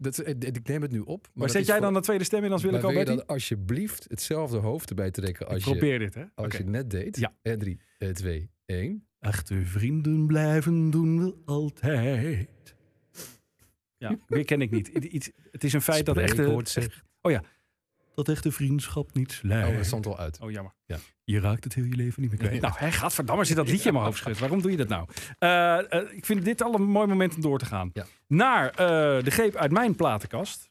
[0.00, 1.22] dat, is- ik ik neem het nu op.
[1.22, 3.06] Maar maar zet jij voor- dan de tweede stem in als Willeke maar wil je
[3.08, 3.26] Alberti?
[3.26, 6.24] dan alsjeblieft hetzelfde hoofd erbij trekken Ik als, je, probeer dit, hè?
[6.34, 7.16] als je net deed?
[7.18, 7.34] Ja.
[7.42, 7.80] En 3,
[8.12, 9.06] 2, 1.
[9.18, 12.48] Echte vrienden blijven doen we altijd.
[13.96, 14.88] Ja, meer ken ik niet.
[14.88, 17.04] Iets, het is een feit dat echte, Spreekwoord zeg.
[18.14, 19.76] dat echte vriendschap niet Oh, slijt.
[19.76, 20.40] dat stond al uit.
[20.40, 20.72] Oh, jammer.
[20.84, 20.98] Ja.
[21.30, 22.60] Je raakt het heel je leven niet meer kwijt.
[22.60, 24.38] Nou, hè, gadverdamme, zit dat liedje in mijn hoofd schud.
[24.38, 25.08] Waarom doe je dat nou?
[25.38, 27.90] Eh, eh, ik vind dit al een mooi moment om door te gaan.
[27.92, 28.06] Ja.
[28.26, 28.76] Naar eh,
[29.24, 30.68] de greep uit mijn platenkast.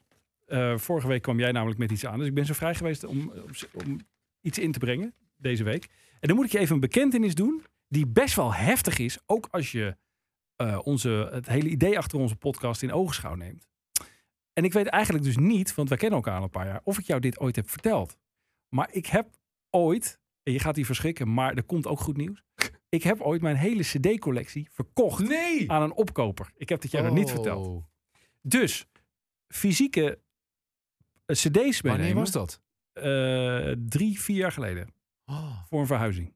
[0.76, 2.18] Vorige week kwam jij namelijk met iets aan.
[2.18, 3.32] Dus ik ben zo vrij geweest om,
[3.72, 4.00] om,
[4.40, 5.88] iets in te brengen deze week.
[6.20, 7.64] En dan moet ik je even een bekentenis doen.
[7.88, 9.18] Die best wel heftig is.
[9.26, 9.96] Ook als je
[10.82, 13.68] onze, het hele idee achter onze podcast in ogenschouw neemt.
[14.52, 16.98] En ik weet eigenlijk dus niet, want wij kennen elkaar al een paar jaar, of
[16.98, 18.16] ik jou dit ooit heb verteld.
[18.68, 19.26] Maar ik heb
[19.70, 20.19] ooit,
[20.52, 22.42] je gaat hier verschrikken, maar er komt ook goed nieuws.
[22.88, 25.70] Ik heb ooit mijn hele CD-collectie verkocht Nee!
[25.70, 26.50] aan een opkoper.
[26.56, 27.66] Ik heb dit jou nog niet verteld.
[27.66, 27.84] Oh.
[28.42, 28.86] Dus
[29.48, 30.18] fysieke
[31.26, 32.14] eh, CD's Wanneer meenemen.
[32.16, 32.60] was dat?
[32.92, 34.94] eh, drie, vier jaar geleden.
[35.26, 35.62] Oh.
[35.68, 36.34] Voor een verhuizing.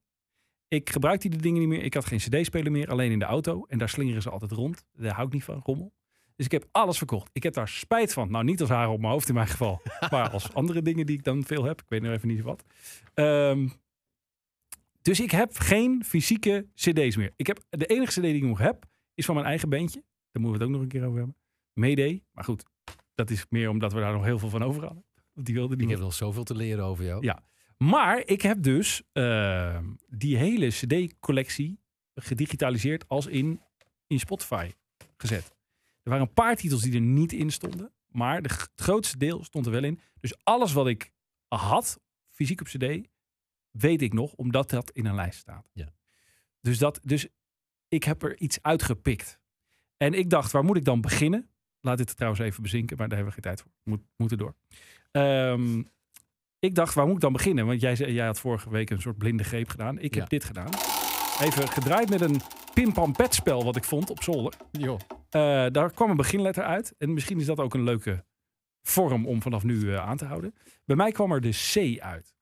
[0.69, 1.83] Ik gebruikte die dingen niet meer.
[1.83, 3.65] Ik had geen CD-speler meer, alleen in de auto.
[3.69, 4.85] En daar slingeren ze altijd rond.
[4.93, 5.93] Daar hou ik niet van, rommel.
[6.37, 7.31] Dus ik heb alles verkocht.
[7.33, 8.31] Ik heb daar spijt van.
[8.31, 9.83] Nou, niet als haar op mijn hoofd in mijn geval.
[10.11, 11.81] maar als andere dingen die ik dan veel heb.
[11.81, 12.65] Ik weet nog even niet wat.
[13.15, 13.69] Ehm,
[15.05, 17.33] dus ik heb geen fysieke CD's meer.
[17.37, 18.85] Ik heb, de enige CD die ik nog heb,
[19.15, 20.05] is van mijn eigen bandje.
[20.31, 21.37] Daar moeten we het ook nog een keer over hebben.
[21.73, 22.23] Mayday.
[22.33, 22.65] Maar goed,
[23.15, 25.05] dat is meer omdat we daar nog heel veel van over hadden.
[25.33, 27.25] Want die wilde die Ik heb nog zoveel te leren over jou.
[27.25, 27.43] Ja.
[27.79, 29.79] Maar ik heb dus eh,
[30.09, 31.81] die hele CD-collectie
[32.15, 33.61] gedigitaliseerd als in,
[34.07, 34.71] in Spotify
[35.17, 35.45] gezet.
[36.03, 37.93] Er waren een paar titels die er niet in stonden.
[38.07, 40.01] Maar de, het grootste deel stond er wel in.
[40.21, 41.13] Dus alles wat ik
[41.49, 42.01] had,
[42.31, 43.09] fysiek op CD,
[43.79, 45.71] weet ik nog, omdat dat in een lijst staat.
[45.73, 45.93] Ja.
[46.61, 47.27] Dus, dat, dus
[47.89, 49.39] ik heb er iets uitgepikt.
[49.97, 51.49] En ik dacht, waar moet ik dan beginnen?
[51.81, 53.71] Laat dit trouwens even bezinken, maar daar hebben we geen tijd voor.
[53.83, 54.55] Moet, moeten door.
[55.11, 55.83] Ehm,
[56.59, 57.67] ik dacht, waar moet ik dan beginnen?
[57.67, 59.99] Want jij, jij had vorige week een soort blinde greep gedaan.
[59.99, 60.21] Ik Ja.
[60.21, 60.71] heb dit gedaan.
[61.41, 62.41] Even gedraaid met een
[62.75, 64.55] pim-pam-pet spel wat ik vond op zolder.
[64.71, 65.01] Joh.
[65.31, 66.95] Eh, daar kwam een beginletter uit.
[66.99, 68.25] En misschien is dat ook een leuke
[68.83, 70.55] vorm om vanaf nu eh, aan te houden.
[70.85, 72.34] Bij mij kwam er de C uit.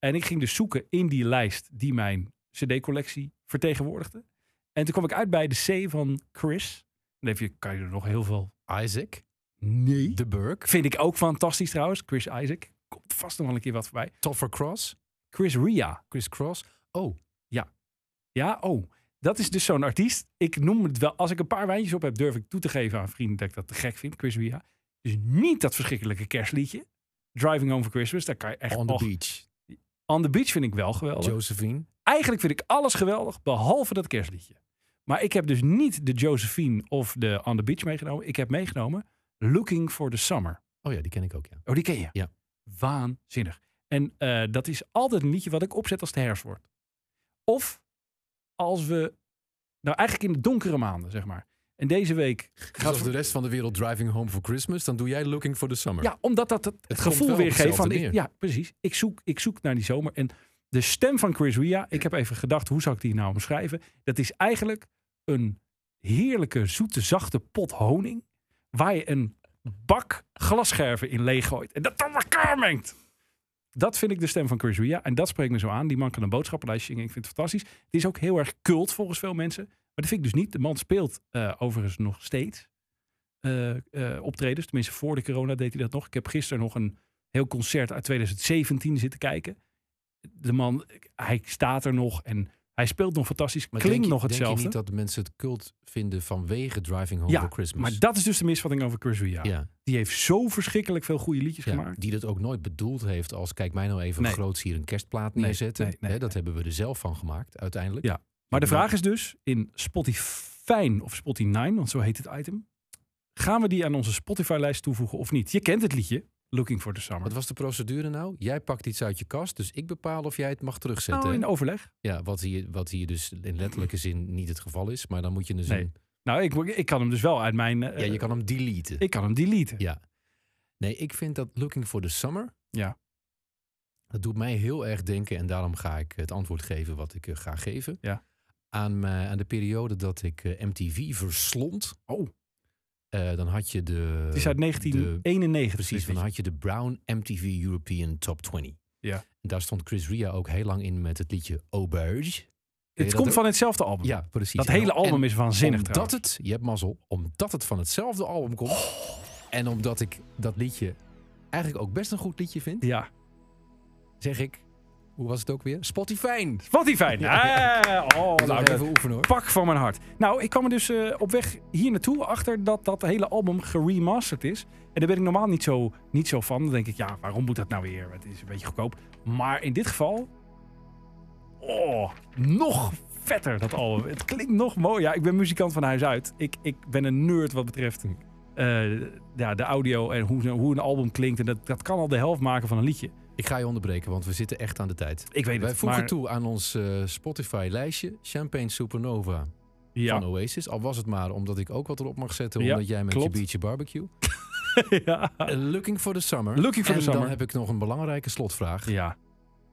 [0.00, 4.24] En ik ging dus zoeken in die lijst die mijn CD-collectie vertegenwoordigde.
[4.72, 6.84] En toen kwam ik uit bij de C van Chris.
[7.18, 8.52] Dan heb je, kan je er nog heel veel.
[8.82, 9.22] Isaac.
[9.58, 10.14] Nee.
[10.14, 10.68] De Burke.
[10.68, 12.02] Vind ik ook fantastisch trouwens.
[12.06, 12.70] Chris Isaac.
[12.88, 14.12] Komt vast nog wel een keer wat voorbij.
[14.18, 14.96] Toffer Cross.
[15.30, 16.04] Chris Ria.
[16.08, 16.64] Chris Cross.
[16.90, 17.16] Oh,
[18.32, 18.90] Ja, oh.
[19.18, 20.26] Dat is dus zo'n artiest.
[20.36, 21.16] Ik noem het wel.
[21.16, 23.48] Als ik een paar wijntjes op heb, durf ik toe te geven aan vrienden dat
[23.48, 24.14] ik dat te gek vind.
[24.16, 24.64] Chris Ria.
[25.00, 26.86] Dus niet dat verschrikkelijke kerstliedje.
[27.32, 28.24] Driving Home for Christmas.
[28.24, 29.48] Daar kan je echt On the Beach.
[30.10, 31.26] On the Beach vind ik wel geweldig.
[31.26, 31.84] Josephine.
[32.02, 34.54] Eigenlijk vind ik alles geweldig, behalve dat kerstliedje.
[35.04, 38.26] Maar ik heb dus niet de Josephine of de On the Beach meegenomen.
[38.26, 39.06] Ik heb meegenomen
[39.38, 40.62] Looking for the Summer.
[40.82, 41.60] Oh ja, die ken ik ook, ja.
[41.64, 42.08] Oh, die ken je?
[42.12, 42.32] Ja.
[42.78, 43.60] Waanzinnig.
[43.88, 46.68] En eh, dat is altijd een liedje wat ik opzet als het herfst wordt.
[47.44, 47.80] Of
[48.54, 49.14] als we,
[49.80, 51.46] nou eigenlijk in de donkere maanden, zeg maar.
[51.80, 54.96] En deze week gaat als de rest van de wereld driving home for Christmas, dan
[54.96, 56.04] doe jij looking for the summer.
[56.04, 57.90] Ja, omdat dat het, gevoel weer geeft van...
[57.90, 58.72] Ik, ja, precies.
[58.80, 60.12] Ik zoek, ik zoek naar die zomer.
[60.14, 60.28] En
[60.68, 63.80] de stem van Chris Ria, ik heb even gedacht, hoe zou ik die nou omschrijven?
[64.02, 64.86] Dat is eigenlijk
[65.24, 65.60] een
[66.00, 68.24] heerlijke, zoete, zachte pot honing...
[68.70, 69.36] waar je een
[69.86, 71.72] bak glasscherven in leeggooit.
[71.72, 72.96] En dat dan elkaar mengt.
[73.70, 75.02] Dat vind ik de stem van Chris Ria.
[75.02, 75.86] En dat spreekt me zo aan.
[75.86, 77.04] Die man kan een boodschappenlijst zingen.
[77.04, 77.62] Ik vind het fantastisch.
[77.62, 79.70] Het is ook heel erg cult volgens veel mensen.
[80.00, 80.52] Maar dat vind ik dus niet.
[80.52, 82.68] De man speelt eh, overigens nog steeds
[83.40, 84.66] eh, eh, optredens.
[84.66, 86.06] Tenminste, voor de corona deed hij dat nog.
[86.06, 86.98] Ik heb gisteren nog een
[87.30, 89.56] heel concert uit 2017 zitten kijken.
[90.32, 90.84] De man,
[91.14, 93.68] hij staat er nog en hij speelt nog fantastisch.
[93.70, 94.46] Maar Klinkt je- nog hetzelfde.
[94.62, 97.90] Denk je niet dat mensen het cult vinden vanwege driving home Ja, for Christmas?
[97.90, 99.42] Maar dat is dus de misvatting over Chris Ria.
[99.44, 99.68] ja.
[99.82, 102.00] Die heeft zo verschrikkelijk veel goede liedjes Ja, gemaakt.
[102.00, 104.32] die dat ook nooit bedoeld heeft als kijk mij nou even Nee.
[104.32, 105.84] groots hier een kerstplaat Nee, neerzetten.
[105.86, 108.06] nee, nee, Hè, dat hebben we er zelf van gemaakt uiteindelijk.
[108.06, 108.20] Ja.
[108.50, 112.68] Maar de vraag is dus, in Spotify of Spotify, want zo heet het item,
[113.34, 115.50] Gaan we die aan onze Spotify-lijst toevoegen of niet?
[115.52, 117.22] Je kent het liedje, Looking for the Summer.
[117.22, 118.34] Wat was de procedure nou?
[118.38, 121.24] Jij pakt iets uit je kast, dus ik bepaal of jij het mag terugzetten.
[121.24, 121.90] nou, in overleg.
[122.00, 125.06] Ja, wat hier, wat hier dus in letterlijke zin niet het geval is.
[125.06, 125.80] Maar dan moet je dus Nee.
[125.82, 125.92] een...
[126.22, 127.82] Nou, ik, ik kan hem dus wel uit mijn...
[127.82, 129.00] eh, Ja, je kan hem deleten.
[129.00, 129.78] Ik kan hem deleten.
[129.78, 130.00] Ja.
[130.76, 132.54] Nee, ik vind dat Looking for the Summer...
[132.70, 132.98] Ja.
[134.06, 137.26] Dat doet mij heel erg denken, en daarom ga ik het antwoord geven wat ik
[137.26, 137.98] eh, ga geven.
[138.00, 138.24] Ja.
[138.70, 139.00] Aan,
[139.36, 142.00] de periode dat ik eh, MTV verslond.
[142.06, 142.28] Oh,
[143.08, 143.92] Eh, dan had je de...
[144.26, 145.74] het is uit de- 1991.
[145.74, 148.72] Precies, dan had je de Brown MTV European Top 20.
[149.00, 149.14] Ja.
[149.16, 152.42] En daar stond Chris Ria ook heel lang in met het liedje Auberge.
[152.94, 153.32] Het komt ook?
[153.32, 154.06] van hetzelfde album.
[154.06, 154.52] Ja, precies.
[154.54, 156.36] Dat En- hele album en is waanzinnig Omdat trouwens.
[156.36, 158.94] het, je hebt mazzel, omdat het van hetzelfde album komt.
[159.50, 160.94] En omdat ik dat liedje
[161.50, 163.08] eigenlijk ook best een goed liedje vind, Ja.
[164.18, 164.62] zeg ik,
[165.20, 165.78] hoe was het ook weer?
[165.80, 166.56] Spotify.
[166.62, 167.16] Spotify.
[167.18, 167.80] Ja.
[167.80, 169.26] Ah, oh, Nou, nou, even oefenen hoor.
[169.26, 169.98] pak van mijn hart.
[170.18, 173.60] Nou, ik kwam er dus eh, op weg hier naartoe achter dat dat hele album
[173.60, 174.66] geremasterd is.
[174.70, 176.62] En daar ben ik normaal niet zo, niet zo van.
[176.62, 178.08] Dan denk ik, ja, waarom moet dat nou weer?
[178.12, 178.96] Het is een beetje goedkoop.
[179.24, 180.28] Maar in dit geval,
[181.60, 182.92] oh, nog
[183.22, 184.08] vetter dat album.
[184.08, 185.02] Het klinkt nog mooi.
[185.02, 186.34] Ja, ik ben muzikant van huis uit.
[186.36, 188.04] Ik, ik ben een nerd wat betreft
[188.54, 189.00] eh,
[189.36, 191.38] ja, de audio en hoe, hoe een album klinkt.
[191.38, 193.10] En dat, dat kan al de helft maken van een liedje.
[193.40, 195.24] Ik ga je onderbreken, want we zitten echt aan de tijd.
[195.32, 199.44] Ik weet Wij het, voegen maar toe aan ons eh, Spotify-lijstje Champagne Supernova
[199.92, 200.68] ja, van Oasis.
[200.68, 203.14] Al was het maar omdat ik ook wat erop mag zetten, Ja, omdat jij met
[203.14, 203.32] klopt.
[203.32, 204.06] je beachje barbecue.
[205.04, 205.32] ja.
[205.36, 206.60] Eh, looking for the summer.
[206.60, 207.20] Looking for en the summer.
[207.22, 208.90] dan heb ik nog een belangrijke slotvraag.
[208.90, 209.16] ja.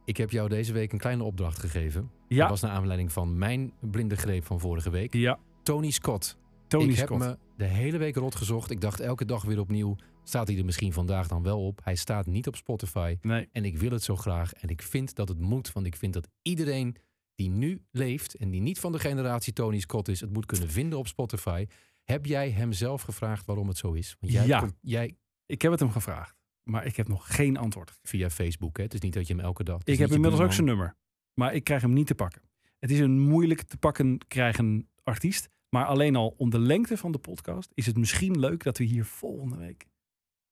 [0.06, 2.02] Ik heb jou deze week een kleine opdracht gegeven.
[2.02, 5.14] Dat Ja, was naar aanleiding van mijn blinde greep van vorige week.
[5.14, 5.40] ja.
[5.64, 6.38] Tony Scott.
[6.68, 7.10] Tony ik Scott.
[7.24, 8.72] heb me de hele week rot gezocht.
[8.72, 9.96] Ik dacht elke dag weer opnieuw.
[10.28, 11.80] Staat hij er misschien vandaag dan wel op?
[11.84, 13.18] Hij staat niet op Spotify.
[13.22, 13.48] Nee.
[13.52, 14.54] En ik wil het zo graag.
[14.54, 15.72] En ik vind dat het moet.
[15.72, 16.96] Want ik vind dat iedereen
[17.36, 18.36] die nu leeft.
[18.36, 20.20] en die niet van de generatie Tony Scott is.
[20.22, 21.66] het moet kunnen vinden op Spotify.
[22.04, 24.16] Heb jij hem zelf gevraagd waarom het zo is?
[24.20, 24.60] Want jij, Ja.
[24.60, 25.16] komt- jij
[25.46, 28.00] Ik heb het hem gevraagd, maar ik heb nog geen antwoord.
[28.04, 28.78] via Facebook.
[28.78, 28.84] Hè?
[28.84, 29.82] Het is niet dat je hem elke dag.
[29.84, 30.96] Ik heb inmiddels ook zijn nummer,
[31.34, 32.42] maar ik krijg hem niet te pakken.
[32.80, 37.12] Het is een moeilijk te pakken krijgen artiest, maar alleen al om de lengte van
[37.12, 39.88] de podcast is het misschien leuk dat we hier volgende week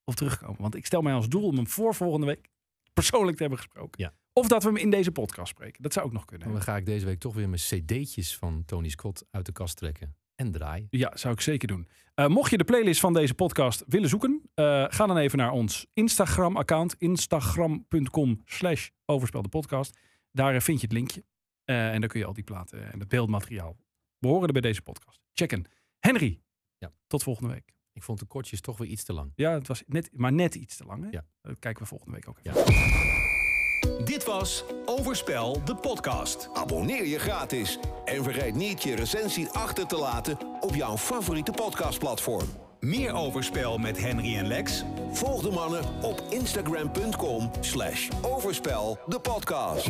[0.05, 0.61] op terugkomen.
[0.61, 2.49] Want ik stel mij als doel om hem voor volgende week
[2.93, 4.03] persoonlijk te hebben gesproken.
[4.03, 4.13] Ja.
[4.33, 5.83] Of dat we hem in deze podcast spreken.
[5.83, 6.51] Dat zou ook nog kunnen.
[6.51, 9.77] Dan ga ik deze week toch weer mijn cd'tjes van Tony Scott uit de kast
[9.77, 10.15] trekken.
[10.35, 10.87] En draaien.
[10.89, 11.87] Ja, zou ik zeker doen.
[12.13, 15.51] Eh, mocht je de playlist van deze podcast willen zoeken, eh, ga dan even naar
[15.51, 19.97] ons Instagram-account, instagram.com slash overspeldepodcast.
[20.31, 21.23] Daar eh, vind je het linkje.
[21.65, 23.77] En dan kun je al die platen en het beeldmateriaal
[24.19, 25.21] behoren bij deze podcast.
[25.33, 25.65] Checken.
[25.99, 26.39] Henry,
[26.77, 26.91] Ja.
[27.07, 27.74] tot volgende week.
[27.95, 29.31] Ik vond de kortjes toch weer iets te lang.
[29.35, 31.03] Ja, het was net, maar net iets te lang.
[31.03, 31.09] Hè?
[31.09, 31.25] Ja.
[31.41, 34.05] Dat kijken we volgende week ook even.
[34.05, 36.49] Dit was Overspel, de podcast.
[36.53, 42.47] Abonneer je gratis en vergeet niet je recensie achter te laten op jouw favoriete podcastplatform.
[42.79, 44.83] Meer Overspel met Henry en Lex?
[45.11, 49.89] Volg de mannen op instagram.com slash overspel de podcast.